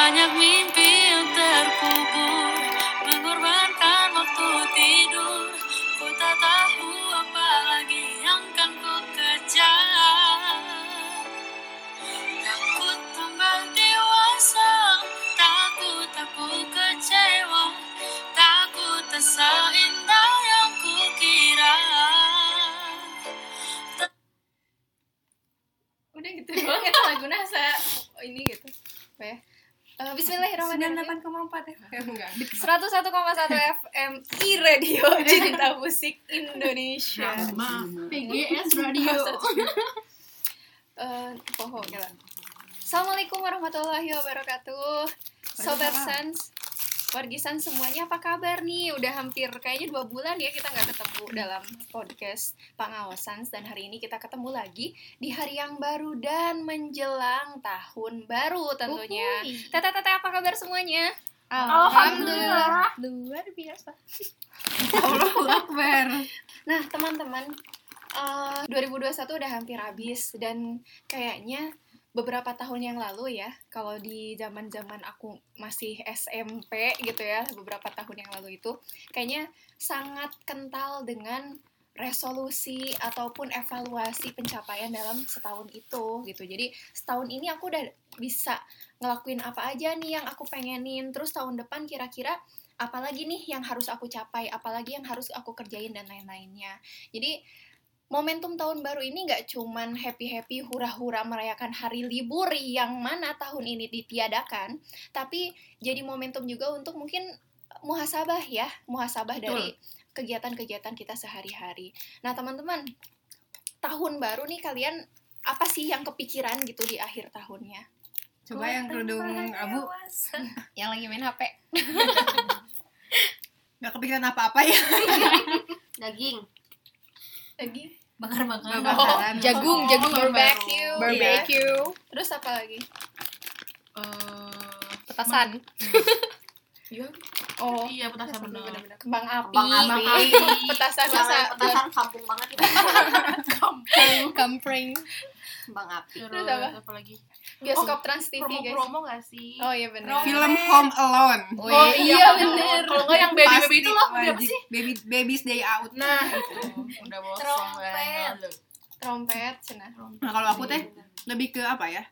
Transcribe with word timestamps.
Banyak 0.00 0.32
mimpi 0.32 1.12
yang 1.12 1.28
terkubur 1.36 2.56
Mengorbankan 3.04 4.08
waktu 4.16 4.48
tidur. 4.72 5.52
Ku 6.00 6.08
tak 6.16 6.40
tahu 6.40 6.88
apa 7.20 7.48
lagi 7.68 8.24
yang 8.24 8.40
kan 8.56 8.72
ku 8.80 8.96
kejar. 9.12 10.56
Takut 12.40 12.98
tambah 13.12 13.60
dewasa 13.76 14.72
Takut 15.36 16.08
aku 16.16 16.48
kecewa 16.48 17.64
Takut 18.32 19.04
tak 19.12 19.20
seindah 19.20 20.32
yang 20.48 20.72
ku 20.80 20.96
kira. 21.20 21.76
Udah 26.16 26.30
gitu 26.40 26.52
doang 26.56 26.88
ya 26.88 26.92
lagu 27.04 27.26
nasa. 27.28 27.68
Oh, 28.16 28.24
ini 28.24 28.48
gitu. 28.48 28.64
Apa 29.20 29.36
ya 29.36 29.49
Eh, 30.10 30.16
Bismillahirrahmanirrahim. 30.18 31.22
98,4 31.22 31.86
FM 31.86 32.04
enggak 32.18 32.30
101,1 32.34 33.46
FM 33.78 34.12
I 34.42 34.50
Radio 34.58 35.06
Cinta 35.22 35.68
Musik 35.78 36.18
Indonesia. 36.26 37.30
PGS 38.10 38.70
Radio. 38.74 39.14
Eh, 41.00 41.32
gila. 41.56 42.10
Assalamualaikum 42.76 43.40
warahmatullahi 43.40 44.12
wabarakatuh. 44.20 45.08
Sobat 45.56 45.96
Sans 45.96 46.52
Wargisan 47.10 47.58
semuanya 47.58 48.06
apa 48.06 48.22
kabar 48.22 48.62
nih? 48.62 48.94
Udah 48.94 49.18
hampir 49.18 49.50
kayaknya 49.58 49.90
dua 49.90 50.06
bulan 50.06 50.38
ya 50.38 50.54
kita 50.54 50.70
nggak 50.70 50.94
ketemu 50.94 51.24
dalam 51.34 51.62
podcast 51.90 52.54
pengawasan 52.78 53.42
dan 53.50 53.66
hari 53.66 53.90
ini 53.90 53.98
kita 53.98 54.14
ketemu 54.22 54.54
lagi 54.54 54.94
di 55.18 55.34
hari 55.34 55.58
yang 55.58 55.74
baru 55.82 56.14
dan 56.22 56.62
menjelang 56.62 57.58
tahun 57.66 58.30
baru 58.30 58.78
tentunya. 58.78 59.42
Teteh 59.42 59.90
teteh 59.90 60.22
apa 60.22 60.28
kabar 60.30 60.54
semuanya? 60.54 61.10
Alhamdulillah. 61.50 62.94
luar 63.02 63.46
biasa. 63.58 63.90
Allahu 65.02 65.50
Akbar 65.50 66.14
Nah 66.70 66.80
teman-teman, 66.94 67.50
eh 68.14 68.62
2021 68.70 69.18
udah 69.34 69.50
hampir 69.50 69.82
habis 69.82 70.30
dan 70.38 70.78
kayaknya 71.10 71.74
beberapa 72.10 72.50
tahun 72.58 72.94
yang 72.94 72.98
lalu 72.98 73.38
ya, 73.38 73.50
kalau 73.70 73.94
di 73.98 74.34
zaman-zaman 74.34 74.98
aku 75.06 75.38
masih 75.58 76.02
SMP 76.06 76.94
gitu 77.02 77.22
ya, 77.22 77.46
beberapa 77.54 77.86
tahun 77.94 78.26
yang 78.26 78.30
lalu 78.38 78.58
itu, 78.58 78.74
kayaknya 79.14 79.46
sangat 79.78 80.34
kental 80.42 81.06
dengan 81.06 81.58
resolusi 82.00 82.94
ataupun 82.96 83.52
evaluasi 83.52 84.32
pencapaian 84.32 84.88
dalam 84.88 85.20
setahun 85.26 85.68
itu 85.74 86.24
gitu. 86.24 86.42
Jadi 86.46 86.72
setahun 86.96 87.28
ini 87.28 87.50
aku 87.52 87.68
udah 87.68 87.84
bisa 88.16 88.56
ngelakuin 89.02 89.42
apa 89.44 89.74
aja 89.74 89.92
nih 89.98 90.18
yang 90.18 90.26
aku 90.26 90.48
pengenin. 90.48 91.12
Terus 91.12 91.34
tahun 91.34 91.60
depan 91.60 91.84
kira-kira 91.84 92.32
apalagi 92.80 93.28
nih 93.28 93.52
yang 93.52 93.60
harus 93.60 93.92
aku 93.92 94.08
capai, 94.08 94.48
apalagi 94.48 94.96
yang 94.96 95.04
harus 95.04 95.28
aku 95.34 95.52
kerjain 95.52 95.92
dan 95.92 96.08
lain-lainnya. 96.08 96.80
Jadi 97.12 97.44
momentum 98.10 98.58
tahun 98.58 98.82
baru 98.82 99.00
ini 99.00 99.30
nggak 99.30 99.54
cuman 99.54 99.94
happy-happy 99.94 100.66
hura-hura 100.66 101.22
merayakan 101.22 101.70
hari 101.70 102.02
libur 102.02 102.50
yang 102.50 102.98
mana 102.98 103.38
tahun 103.38 103.64
ini 103.64 103.86
ditiadakan, 103.86 104.82
tapi 105.14 105.54
jadi 105.78 106.02
momentum 106.02 106.42
juga 106.50 106.74
untuk 106.74 106.98
mungkin 106.98 107.30
muhasabah 107.86 108.42
ya, 108.50 108.66
muhasabah 108.90 109.38
dari 109.38 109.78
kegiatan-kegiatan 110.10 110.92
kita 110.98 111.14
sehari-hari. 111.14 111.94
Nah, 112.26 112.34
teman-teman, 112.34 112.82
tahun 113.78 114.18
baru 114.18 114.44
nih 114.50 114.58
kalian 114.58 115.06
apa 115.46 115.64
sih 115.70 115.88
yang 115.88 116.02
kepikiran 116.02 116.60
gitu 116.66 116.82
di 116.84 116.98
akhir 116.98 117.30
tahunnya? 117.30 117.86
coba 118.50 118.66
yang 118.66 118.90
kerudung 118.90 119.22
abu 119.54 119.86
Yang 120.78 120.88
lagi 120.90 121.04
main 121.06 121.22
HP. 121.22 121.40
nggak 123.80 123.92
kepikiran 123.96 124.24
apa-apa 124.26 124.60
ya 124.66 124.76
Daging 125.96 126.42
Lagi 127.56 127.84
Bakar-bakar 127.86 127.99
Bakar-bakaran. 128.20 129.34
jagung, 129.40 129.80
Oh, 129.82 129.88
jagung 129.88 130.12
tahun 130.12 130.30
barbecue. 130.30 130.92
Barbecue. 131.00 131.80
Terus 132.12 132.28
apa 132.30 132.50
lagi? 132.54 132.78
Eh, 133.96 134.92
Petasan. 135.08 135.48
Iya 136.90 137.06
Oh, 137.60 137.84
Iya 137.84 138.08
petasan 138.08 138.40
bener 138.40 138.60
bener-bener. 138.62 138.96
Kembang 138.96 139.22
api. 139.22 139.52
Kembang 139.52 139.68
api. 139.70 140.04
Petasan 140.70 141.06
masa 141.08 141.36
petasan 141.52 141.86
kampung 141.88 142.24
banget 142.24 142.46
itu 142.50 142.62
kampring. 144.32 144.88
Kembang 145.66 145.88
api. 145.92 146.18
Terus 146.20 146.46
apa? 146.46 146.68
apa 146.76 146.90
lagi 146.90 147.14
Bioskop 147.60 148.00
Trans 148.00 148.26
TV, 148.26 148.40
guys. 148.42 148.72
Promo-promo 148.72 148.98
gak 149.04 149.20
sih? 149.22 149.60
Oh 149.60 149.70
iya 149.70 149.88
benar. 149.88 150.24
film 150.24 150.52
Home 150.56 150.92
Alone 150.94 151.42
Oh 151.54 151.68
iya 151.92 152.32
bener. 152.34 152.80
Kalau 152.84 153.04
nggak 153.04 153.18
yang 153.18 153.32
baby-baby 153.32 153.60
Pasti 153.60 153.76
itu 153.78 153.90
loh 153.90 154.08
Apa 154.10 154.40
sih? 154.40 154.60
baby 154.66 154.92
baby's 155.04 155.42
day 155.42 155.60
out 155.60 155.92
Nah 155.92 156.24
Udah 156.98 157.18
bosan 157.20 157.44
Trompet. 157.44 158.32
Trompet, 158.96 159.54
cenah. 159.62 159.88
nah 160.18 160.30
kalau 160.30 160.48
aku 160.50 160.64
teh 160.66 160.80
lebih 161.24 161.48
ke 161.50 161.60
apa 161.60 161.88
ya 161.88 162.04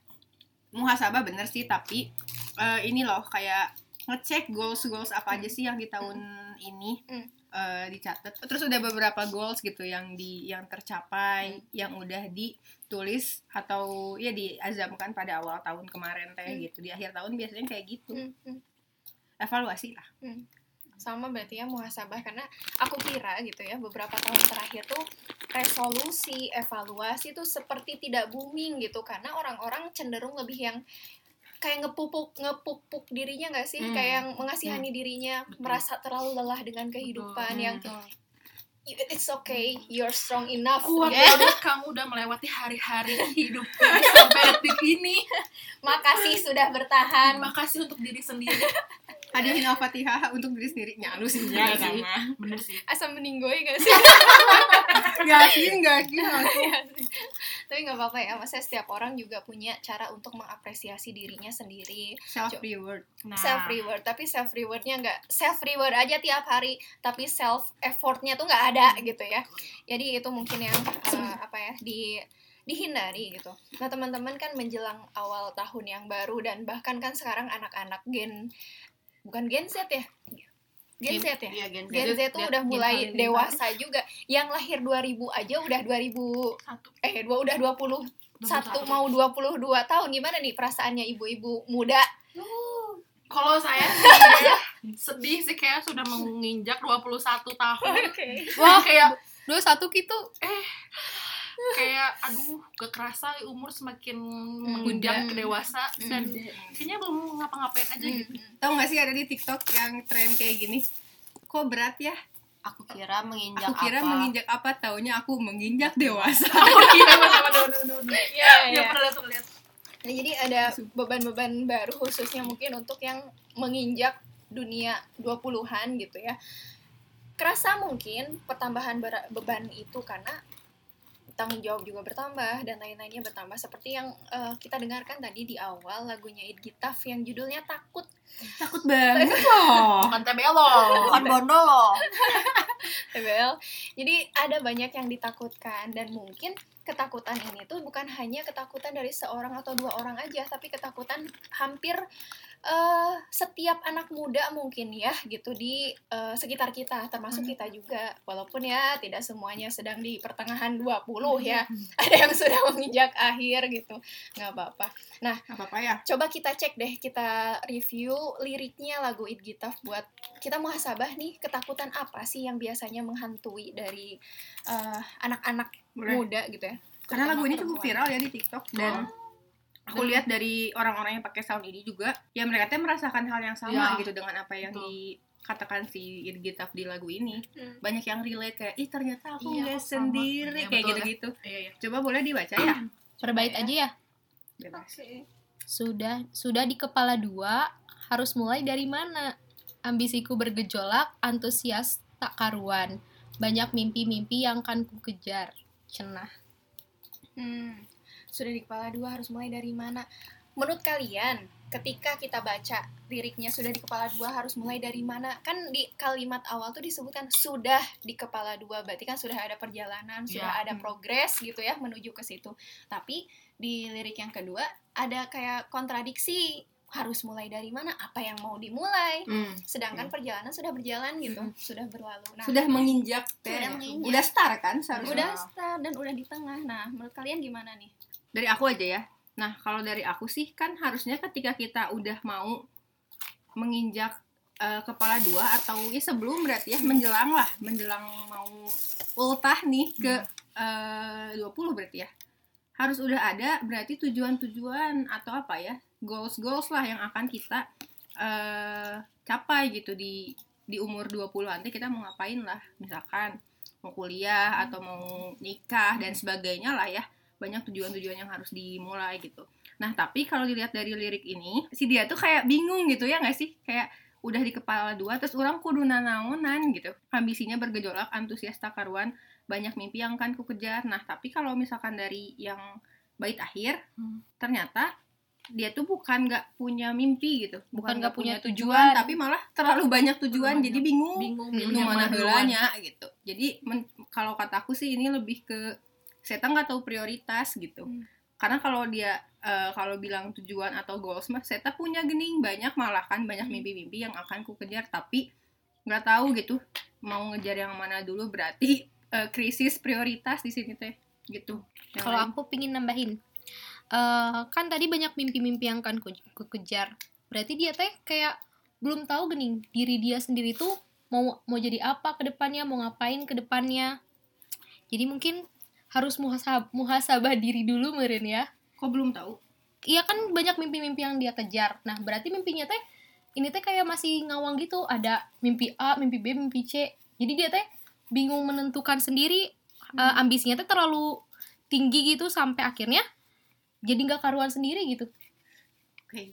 muhasabah 0.71 1.21
bener 1.21 1.45
sih 1.45 1.65
tapi 1.65 2.09
eh, 2.55 2.81
ini 2.83 3.01
loh 3.03 3.21
kayak 3.25 3.73
ngecek 4.09 4.49
goals 4.49 4.89
goals 4.89 5.13
apa 5.13 5.37
aja 5.37 5.47
sih 5.47 5.69
yang 5.69 5.77
di 5.77 5.85
tahun 5.87 6.17
ini 6.59 7.05
Hmm. 7.05 7.27
eh, 7.49 7.87
dicatat. 7.93 8.41
Terus 8.45 8.65
udah 8.65 8.81
beberapa 8.81 9.23
goals 9.29 9.61
gitu 9.61 9.85
yang 9.85 10.17
di 10.17 10.49
yang 10.49 10.65
tercapai 10.65 11.61
yang 11.73 11.97
udah 11.97 12.29
ditulis 12.29 13.45
atau 13.53 14.17
ya 14.17 14.33
diazamkan 14.33 15.13
pada 15.13 15.41
awal 15.41 15.61
tahun 15.61 15.85
kemarin 15.89 16.33
teh 16.33 16.45
Hmm. 16.45 16.61
gitu. 16.65 16.81
Di 16.81 16.91
akhir 16.93 17.13
tahun 17.13 17.37
biasanya 17.37 17.65
kayak 17.69 17.85
gitu. 17.89 18.13
Hmm, 18.17 18.33
hmm. 18.45 18.59
evaluasi 19.39 19.95
lah. 19.95 20.09
Sama 20.99 21.31
berarti 21.31 21.63
ya 21.63 21.67
muhasabah 21.69 22.19
karena 22.27 22.43
aku 22.83 22.99
kira 22.99 23.39
gitu 23.47 23.63
ya 23.63 23.79
beberapa 23.79 24.19
tahun 24.19 24.43
terakhir 24.51 24.83
tuh 24.83 25.05
resolusi, 25.55 26.51
evaluasi 26.51 27.33
tuh 27.33 27.47
seperti 27.47 28.03
tidak 28.03 28.35
booming 28.35 28.83
gitu. 28.83 29.01
Karena 29.07 29.31
orang-orang 29.39 29.95
cenderung 29.95 30.35
lebih 30.35 30.59
yang 30.59 30.79
kayak 31.59 31.83
ngepupuk 31.83 32.35
ngepupuk 32.35 33.05
dirinya 33.11 33.51
nggak 33.51 33.67
sih 33.67 33.83
Hmm. 33.83 33.95
kayak 33.95 34.13
yang 34.15 34.27
mengasihani 34.35 34.91
dirinya 34.91 35.43
Betul. 35.45 35.61
merasa 35.63 35.99
terlalu 35.99 36.31
lelah 36.39 36.61
dengan 36.63 36.87
kehidupan 36.89 37.53
Betul. 37.55 37.65
yang 37.67 37.77
Hmm. 37.83 38.07
it's 38.89 39.29
okay 39.29 39.77
you're 39.93 40.15
strong 40.15 40.49
enough 40.49 40.81
Kuat 40.81 41.13
gitu. 41.13 41.21
banget 41.21 41.59
kamu 41.61 41.85
udah 41.93 42.05
melewati 42.09 42.49
hari-hari 42.49 43.21
hidup 43.37 43.67
sampai 43.77 44.57
detik 44.57 44.79
ini. 44.81 45.17
makasih 45.87 46.41
sudah 46.41 46.73
bertahan 46.73 47.37
Terima 47.37 47.53
kasih 47.53 47.85
untuk 47.85 47.99
diri 48.01 48.23
sendiri. 48.23 48.65
hadirin 49.38 49.65
al-fatihah 49.65 50.31
untuk 50.31 50.50
diri 50.53 50.66
sendiri 50.66 50.93
nyalus 50.97 51.32
sih 51.32 51.47
Iya 51.49 51.65
ya 51.65 51.76
sih. 51.76 52.00
sama 52.00 52.37
Bener 52.37 52.59
sih. 52.59 52.78
asam 52.84 53.10
meninggoy 53.12 53.62
gak 53.62 53.78
sih 53.84 53.94
nggak 55.19 55.43
sih 55.50 55.66
aku 55.71 56.15
Iya 56.15 56.31
sih. 56.44 56.69
Tapi 57.66 57.84
nggak 57.84 57.97
apa-apa 57.97 58.19
ya, 58.19 58.32
maksudnya 58.34 58.65
setiap 58.65 58.87
orang 58.88 59.12
juga 59.12 59.41
punya 59.41 59.76
cara 59.78 60.09
untuk 60.09 60.32
mengapresiasi 60.32 61.12
dirinya 61.12 61.50
sendiri, 61.50 62.16
self 62.19 62.56
reward 62.59 63.04
Nah, 63.22 63.37
self 63.37 63.66
reward. 63.66 64.00
Tapi 64.03 64.25
self 64.25 64.50
rewardnya 64.50 64.97
nggak 64.97 65.19
self 65.28 65.60
reward 65.60 65.93
aja 65.93 66.16
tiap 66.19 66.44
hari, 66.44 66.75
tapi 66.99 67.26
self 67.26 67.76
effortnya 67.78 68.34
tuh 68.34 68.47
nggak 68.47 68.65
ada 68.72 68.97
gitu 68.99 69.20
ya. 69.20 69.44
Jadi 69.84 70.16
itu 70.16 70.28
mungkin 70.28 70.59
yang 70.62 70.78
eh, 71.06 71.37
apa 71.38 71.56
ya 71.59 71.72
di 71.78 72.16
dihindari 72.65 73.32
gitu. 73.32 73.49
Nah 73.76 73.88
teman-teman 73.88 74.37
kan 74.37 74.53
menjelang 74.53 75.00
awal 75.15 75.53
tahun 75.53 75.84
yang 75.88 76.05
baru 76.05 76.37
dan 76.43 76.65
bahkan 76.65 77.00
kan 77.00 77.12
sekarang 77.12 77.49
anak-anak 77.49 78.05
gen 78.06 78.53
bukan 79.28 79.44
gen 79.44 79.69
Z 79.69 79.84
ya, 79.87 80.05
gen 80.99 81.21
Z 81.21 81.27
ya. 81.39 81.50
Iya, 81.53 81.66
Gen 81.69 81.87
Z. 81.87 81.93
Gen 81.93 82.09
Z 82.11 82.21
tuh 82.28 82.41
Gen- 82.41 82.50
udah 82.50 82.62
Gen 82.62 82.71
mulai 82.71 82.94
dewasa 83.12 83.71
juga. 83.72 84.00
Yang 84.27 84.47
lahir 84.50 84.78
2000 84.81 85.15
aja 85.31 85.55
udah 85.61 85.81
2000 85.81 86.59
satu. 86.59 86.89
eh 86.99 87.22
dua 87.22 87.37
udah 87.38 87.55
21 87.55 88.09
mau 88.84 89.05
22 89.05 89.61
tahun 89.84 90.09
gimana 90.09 90.38
nih 90.38 90.55
perasaannya 90.55 91.05
ibu-ibu 91.09 91.67
muda 91.67 91.99
Kalau 93.28 93.61
saya 93.61 93.85
sih 93.93 94.08
ya, 94.41 94.56
sedih 94.97 95.38
sih 95.38 95.53
kayak 95.53 95.85
sudah 95.85 96.00
menginjak 96.03 96.81
21 96.81 97.20
tahun. 97.53 97.94
Wah, 98.58 98.81
kayak 98.81 99.20
dua 99.44 99.61
satu 99.61 99.87
gitu 99.88 100.17
kayak 101.75 102.10
aduh 102.22 102.62
gak 102.75 102.90
kerasa 102.90 103.34
umur 103.44 103.69
semakin 103.69 104.14
menginjak 104.62 105.26
ke 105.26 105.34
dewasa 105.37 105.90
dan 106.00 106.31
kayaknya 106.70 106.96
belum 106.96 107.37
ngapa-ngapain 107.37 107.88
aja 107.93 108.06
gitu. 108.06 108.31
Tahu 108.58 108.72
gak 108.78 108.88
sih 108.88 108.99
ada 108.99 109.10
di 109.10 109.26
TikTok 109.26 109.60
yang 109.75 110.02
tren 110.06 110.31
kayak 110.34 110.55
gini? 110.56 110.78
Kok 111.44 111.66
berat 111.66 111.99
ya? 111.99 112.14
Aku 112.62 112.84
kira 112.84 113.22
menginjak 113.22 113.70
Aku 113.70 113.81
kira 113.81 113.99
apa? 113.99 114.08
menginjak 114.08 114.46
apa? 114.46 114.70
Taunya 114.76 115.12
aku 115.16 115.38
menginjak 115.38 115.94
dewasa. 115.94 116.46
Oh 116.58 116.82
iya. 116.93 117.06
Iya, 118.06 118.50
Ya 118.69 118.70
iya. 118.70 118.81
pernah 118.87 119.02
lihat 119.08 119.16
lihat. 119.25 119.44
Nah, 119.99 120.12
jadi 120.14 120.31
ada 120.46 120.60
beban-beban 120.94 121.52
baru 121.64 121.94
khususnya 121.96 122.46
mungkin 122.46 122.70
untuk 122.76 123.02
yang 123.02 123.19
menginjak 123.55 124.14
dunia 124.49 124.94
20-an 125.19 125.99
gitu 125.99 126.19
ya. 126.19 126.38
Kerasa 127.34 127.78
mungkin 127.78 128.38
pertambahan 128.44 128.99
beban 129.31 129.66
itu 129.70 129.99
karena 130.02 130.38
tanggung 131.38 131.62
jawab 131.62 131.87
juga 131.87 132.02
bertambah 132.02 132.67
dan 132.67 132.76
lain-lainnya 132.82 133.23
bertambah 133.23 133.55
seperti 133.55 133.94
yang 133.94 134.11
eh, 134.35 134.55
kita 134.58 134.75
dengarkan 134.75 135.23
tadi 135.23 135.46
di 135.46 135.55
awal 135.55 136.11
lagunya 136.11 136.43
It 136.43 136.58
Gitaf 136.58 136.99
yang 137.06 137.23
judulnya 137.23 137.62
takut 137.62 138.02
takut 138.58 138.82
banget 138.82 139.31
loh 139.31 140.02
bukan 140.11 140.23
TBL 140.26 140.55
loh 140.55 141.08
Bukan 141.08 141.23
bondo 141.25 141.58
loh. 141.58 141.90
TBL. 143.14 143.52
Jadi 143.96 144.14
ada 144.37 144.56
banyak 144.61 144.90
yang 144.93 145.08
ditakutkan 145.08 145.90
dan 145.96 146.12
mungkin 146.12 146.55
ketakutan 146.88 147.37
ini 147.52 147.69
tuh 147.69 147.85
bukan 147.85 148.08
hanya 148.17 148.40
ketakutan 148.40 148.96
dari 148.96 149.12
seorang 149.12 149.52
atau 149.61 149.76
dua 149.76 149.93
orang 150.00 150.17
aja, 150.17 150.49
tapi 150.49 150.73
ketakutan 150.73 151.29
hampir 151.52 152.00
eh, 152.64 153.14
setiap 153.29 153.85
anak 153.85 154.08
muda 154.08 154.49
mungkin 154.56 154.88
ya 154.96 155.12
gitu 155.29 155.52
di 155.52 155.93
eh, 155.93 156.35
sekitar 156.35 156.73
kita, 156.73 157.12
termasuk 157.12 157.44
kita 157.44 157.69
juga. 157.69 158.17
Walaupun 158.25 158.64
ya 158.64 158.96
tidak 158.96 159.20
semuanya 159.20 159.69
sedang 159.69 160.00
di 160.00 160.17
pertengahan 160.17 160.81
20 160.81 161.05
ya. 161.44 161.69
Ada 162.02 162.17
yang 162.25 162.32
sudah 162.32 162.61
menginjak 162.73 163.12
akhir 163.12 163.69
gitu. 163.69 163.96
nggak 164.41 164.50
apa-apa. 164.56 164.88
apa 165.29 165.62
apa 165.69 165.79
ya 165.82 165.94
Coba 166.08 166.32
kita 166.32 166.56
cek 166.56 166.81
deh, 166.81 166.96
kita 166.96 167.61
review 167.69 168.17
liriknya 168.41 169.05
lagu 169.05 169.29
It 169.29 169.44
Gitaf 169.44 169.76
buat 169.84 170.08
kita 170.41 170.56
muhasabah 170.56 171.19
nih 171.19 171.37
ketakutan 171.37 171.93
apa 171.93 172.25
sih 172.25 172.46
yang 172.49 172.56
biasanya 172.56 173.05
menghantui 173.05 173.76
dari 173.76 174.17
eh, 174.67 175.02
anak-anak 175.20 175.69
Boleh. 175.99 176.14
muda 176.14 176.41
gitu 176.46 176.62
ya. 176.62 176.78
Karena 177.08 177.25
lagu 177.26 177.43
ini 177.43 177.56
cukup 177.56 177.81
viral 177.81 178.06
ya 178.06 178.19
di 178.19 178.28
TikTok 178.28 178.69
dan 178.70 179.08
aku 179.82 180.05
lihat 180.05 180.28
dari 180.28 180.69
orang-orang 180.70 181.16
yang 181.16 181.25
pakai 181.25 181.40
sound 181.40 181.64
ini 181.64 181.81
juga 181.81 182.12
ya 182.31 182.44
mereka 182.44 182.69
tuh 182.69 182.78
merasakan 182.78 183.25
hal 183.25 183.40
yang 183.43 183.56
sama 183.56 183.72
Ya. 183.72 183.96
gitu 183.96 184.12
dengan 184.12 184.37
apa 184.38 184.52
yang 184.52 184.70
Betul. 184.70 184.84
dikatakan 184.84 185.88
si 185.88 186.02
Gitaf 186.37 186.69
di 186.70 186.84
lagu 186.84 187.08
ini 187.08 187.40
Hmm. 187.50 187.81
banyak 187.81 188.05
yang 188.05 188.20
relate 188.20 188.55
kayak 188.55 188.75
ih 188.76 188.87
ternyata 188.87 189.34
aku 189.34 189.49
Iya, 189.50 189.81
sendiri 189.81 190.52
Iya, 190.55 190.69
kayak 190.69 190.84
betul, 190.84 190.88
gitu-gitu 190.93 191.28
iya 191.43 191.58
iya 191.58 191.70
coba 191.75 191.96
boleh 191.99 192.20
dibaca 192.20 192.55
ya 192.55 192.76
Perbait 193.19 193.50
Ya. 193.50 193.58
aja 193.58 193.75
ya. 193.75 193.88
Bebas. 194.58 194.94
Sudah 195.64 196.22
sudah 196.31 196.62
di 196.62 196.75
kepala 196.75 197.14
dua, 197.14 197.66
harus 198.06 198.32
mulai 198.32 198.62
dari 198.62 198.87
mana? 198.87 199.34
Ambisiku 199.81 200.34
bergejolak, 200.34 201.19
antusias 201.19 201.99
tak 202.19 202.34
karuan. 202.34 203.02
Banyak 203.37 203.70
mimpi-mimpi 203.70 204.46
yang 204.46 204.62
akan 204.62 204.87
ku 204.87 204.99
kejar. 204.99 205.50
Cenah. 205.87 206.31
Hmm, 207.38 207.79
sudah 208.26 208.50
di 208.50 208.67
kepala 208.67 208.90
dua 208.90 209.14
harus 209.14 209.31
mulai 209.31 209.46
dari 209.46 209.70
mana? 209.70 210.02
Menurut 210.58 210.82
kalian, 210.82 211.46
ketika 211.70 212.19
kita 212.19 212.43
baca 212.43 212.90
liriknya 213.06 213.55
sudah 213.55 213.70
di 213.70 213.79
kepala 213.79 214.11
dua 214.11 214.35
harus 214.35 214.58
mulai 214.58 214.82
dari 214.82 215.06
mana? 215.06 215.38
Kan 215.46 215.70
di 215.70 215.87
kalimat 215.94 216.43
awal 216.50 216.75
tuh 216.75 216.82
disebutkan 216.82 217.31
sudah 217.31 217.79
di 218.02 218.19
kepala 218.19 218.58
dua, 218.58 218.82
berarti 218.82 219.06
kan 219.06 219.14
sudah 219.14 219.38
ada 219.38 219.55
perjalanan, 219.55 220.26
sudah 220.26 220.50
Ya. 220.58 220.67
ada 220.67 220.75
progres 220.75 221.38
gitu 221.38 221.62
ya 221.62 221.79
menuju 221.79 222.11
ke 222.11 222.26
situ. 222.26 222.50
Tapi 222.90 223.31
di 223.55 223.87
lirik 223.87 224.19
yang 224.19 224.34
kedua 224.34 224.67
ada 224.99 225.31
kayak 225.31 225.70
kontradiksi 225.70 226.67
harus 226.88 227.20
mulai 227.25 227.52
dari 227.52 227.69
mana? 227.69 227.93
Apa 227.96 228.20
yang 228.25 228.40
mau 228.40 228.56
dimulai? 228.56 229.25
Hmm. 229.29 229.52
Sedangkan 229.64 230.08
perjalanan 230.08 230.52
sudah 230.52 230.73
berjalan 230.73 231.20
gitu, 231.20 231.43
sudah 231.56 231.85
berlalu. 231.88 232.29
Nah, 232.37 232.44
sudah 232.49 232.64
menginjak 232.64 233.25
teh 233.44 233.52
Sudah 233.52 233.70
menginjak. 233.76 234.08
udah 234.08 234.23
start 234.25 234.58
kan 234.64 234.76
seharusnya 234.81 235.14
udah 235.14 235.31
start 235.37 235.79
dan 235.85 235.93
udah 235.94 236.12
di 236.17 236.25
tengah. 236.25 236.58
Nah, 236.64 236.88
menurut 236.88 237.12
kalian 237.12 237.44
gimana 237.44 237.76
nih? 237.76 237.93
dari 238.29 238.44
aku 238.49 238.69
aja 238.69 238.87
ya 239.00 239.02
nah 239.38 239.55
kalau 239.62 239.81
dari 239.81 240.02
aku 240.02 240.26
sih 240.26 240.50
kan 240.50 240.75
harusnya 240.82 241.17
ketika 241.23 241.55
kita 241.55 241.94
udah 241.94 242.19
mau 242.26 242.67
menginjak 243.55 244.19
eh, 244.58 244.82
kepala 244.82 245.23
dua 245.23 245.58
atau 245.62 245.79
ya 245.94 246.02
sebelum 246.02 246.43
berarti 246.43 246.75
ya 246.75 246.81
menjelang 246.82 247.31
lah 247.32 247.49
menjelang 247.62 248.05
mau 248.26 248.50
ultah 249.14 249.62
nih 249.62 249.94
ke 249.94 250.14
eh, 250.58 251.38
20 251.38 251.55
berarti 251.76 252.02
ya 252.02 252.11
harus 252.79 253.03
udah 253.03 253.35
ada 253.35 253.59
berarti 253.67 253.99
tujuan-tujuan 253.99 255.11
atau 255.11 255.35
apa 255.35 255.59
ya 255.59 255.75
goals-goals 255.99 256.71
lah 256.71 256.87
yang 256.87 257.01
akan 257.03 257.27
kita 257.27 257.67
eh, 258.17 259.03
capai 259.27 259.75
gitu 259.75 259.99
di 259.99 260.33
di 260.69 260.77
umur 260.79 261.11
20 261.11 261.49
nanti 261.49 261.69
kita 261.75 261.91
mau 261.91 262.07
ngapain 262.07 262.39
lah 262.45 262.61
misalkan 262.79 263.41
mau 263.83 263.95
kuliah 263.95 264.59
atau 264.67 264.83
mau 264.83 265.33
nikah 265.39 265.97
dan 265.97 266.13
sebagainya 266.13 266.75
lah 266.75 266.89
ya. 266.91 267.05
Banyak 267.39 267.71
tujuan-tujuan 267.71 268.19
yang 268.19 268.31
harus 268.31 268.51
dimulai 268.51 269.23
gitu. 269.23 269.47
Nah 269.79 269.95
tapi 269.95 270.27
kalau 270.27 270.45
dilihat 270.45 270.75
dari 270.75 270.91
lirik 270.93 271.23
ini 271.23 271.71
si 271.71 271.87
dia 271.87 272.05
tuh 272.11 272.19
kayak 272.19 272.51
bingung 272.51 272.91
gitu 272.91 273.07
ya 273.07 273.23
nggak 273.23 273.37
sih? 273.39 273.55
Kayak 273.63 273.95
udah 274.19 274.43
di 274.43 274.51
kepala 274.51 274.99
dua 274.99 275.23
terus 275.23 275.39
orang 275.39 275.63
kudu 275.63 275.87
nanaonan 275.87 276.75
gitu. 276.75 276.91
Ambisinya 277.15 277.55
bergejolak 277.57 278.11
antusias 278.11 278.59
takaruan 278.59 279.15
banyak 279.49 279.75
mimpi 279.75 280.05
yang 280.05 280.15
akan 280.21 280.37
ku 280.37 280.45
kejar 280.45 280.85
nah 280.85 281.00
tapi 281.00 281.33
kalau 281.33 281.56
misalkan 281.56 281.97
dari 281.97 282.37
yang 282.37 282.61
bait 283.19 283.41
akhir 283.41 283.81
Hmm. 283.99 284.23
ternyata 284.39 284.95
dia 285.49 285.73
tuh 285.73 285.89
bukan 285.89 286.29
nggak 286.29 286.61
punya 286.61 286.93
mimpi 286.93 287.49
gitu. 287.49 287.65
Bukan 287.73 287.97
nggak 287.97 288.12
nggak 288.12 288.15
punya 288.15 288.35
tujuan, 288.45 288.53
tujuan. 288.53 288.89
tapi 288.93 289.12
malah 289.17 289.41
terlalu 289.56 289.89
banyak 289.89 290.17
tujuan. 290.29 290.61
Terlalu 290.61 290.67
jadi 290.69 290.79
bingung. 290.85 291.19
Bingung 291.49 291.73
yang 291.73 291.89
mana 291.89 292.05
heulanya 292.12 292.69
gitu. 292.85 293.09
Jadi 293.25 293.65
men- 293.65 293.89
kalau 294.12 294.37
kataku 294.37 294.77
sih 294.77 294.93
ini 294.93 295.09
lebih 295.09 295.49
ke 295.49 295.81
saya 296.21 296.44
nggak 296.44 296.69
tahu 296.69 296.85
prioritas 296.85 297.56
gitu. 297.56 297.89
Hmm. 297.89 298.05
karena 298.39 298.62
kalau 298.62 298.87
dia 298.87 299.19
eh, 299.43 299.71
kalau 299.75 299.99
bilang 299.99 300.31
tujuan 300.31 300.71
atau 300.71 301.03
goals 301.03 301.27
mah 301.33 301.43
saya 301.43 301.59
punya 301.75 302.05
gening. 302.05 302.39
Banyak 302.44 302.77
malah 302.77 303.09
kan 303.09 303.25
banyak 303.25 303.49
mimpi-mimpi 303.51 304.05
yang 304.05 304.12
akan 304.15 304.44
ku 304.44 304.53
kejar 304.55 304.87
tapi 304.87 305.33
nggak 305.89 306.05
tahu 306.05 306.37
gitu 306.37 306.61
mau 307.01 307.33
ngejar 307.33 307.65
yang 307.67 307.73
mana 307.75 308.05
dulu 308.05 308.29
berarti 308.29 308.85
eh, 309.12 309.28
krisis 309.32 309.81
prioritas 309.81 310.43
di 310.44 310.50
sini 310.52 310.75
teh 310.75 310.94
gitu 311.28 311.60
Kalau 311.96 312.20
aku 312.20 312.49
pingin 312.52 312.72
nambahin, 312.76 313.16
eh 313.88 314.40
kan 314.52 314.69
tadi 314.69 314.87
banyak 314.87 315.16
mimpi-mimpi 315.16 315.66
yang 315.72 315.81
akan 315.81 315.99
ku, 316.05 316.12
ku 316.37 316.44
kejar. 316.46 316.94
Berarti 317.32 317.56
dia 317.56 317.72
teh 317.72 317.88
kayak 318.05 318.37
belum 318.78 319.08
tahu 319.08 319.32
gening 319.34 319.64
diri 319.72 319.96
dia 319.99 320.20
sendiri 320.20 320.52
tuh 320.52 320.76
mau 321.08 321.40
mau 321.49 321.58
jadi 321.58 321.81
apa 321.81 322.14
ke 322.20 322.28
depannya, 322.28 322.69
mau 322.69 322.84
ngapain 322.84 323.25
ke 323.25 323.34
depannya. 323.34 324.05
Jadi 324.93 325.05
mungkin 325.08 325.49
harus 325.88 326.20
muhasab 326.20 326.69
muhasabah 326.76 327.32
diri 327.40 327.64
dulu 327.64 327.96
meren 327.96 328.25
ya. 328.28 328.44
kok 328.78 328.94
belum 328.94 329.10
tahu 329.10 329.40
Iya 329.87 330.02
kan 330.02 330.34
banyak 330.34 330.58
mimpi-mimpi 330.58 331.06
yang 331.06 331.22
dia 331.22 331.31
kejar. 331.31 331.78
Nah, 331.87 331.94
berarti 332.02 332.34
mimpinya 332.34 332.66
teh 332.66 332.81
ini 333.38 333.46
teh 333.55 333.62
kayak 333.62 333.87
masih 333.87 334.26
ngawang 334.26 334.58
gitu. 334.58 334.82
Ada 334.90 335.22
mimpi 335.38 335.70
A, 335.78 335.94
mimpi 335.94 336.19
B, 336.19 336.34
mimpi 336.34 336.66
C. 336.66 336.99
Jadi 337.14 337.32
dia 337.38 337.46
teh 337.46 337.62
bingung 338.08 338.43
menentukan 338.43 338.99
sendiri 338.99 339.52
eh, 339.90 340.14
ambisinya 340.16 340.55
teh 340.55 340.64
terlalu 340.64 341.20
tinggi 341.66 342.12
gitu 342.12 342.28
sampai 342.28 342.62
akhirnya 342.62 343.00
jadi 343.78 344.00
nggak 344.00 344.20
karuan 344.20 344.49
sendiri 344.49 344.82
gitu. 344.87 345.06
oke 346.02 346.25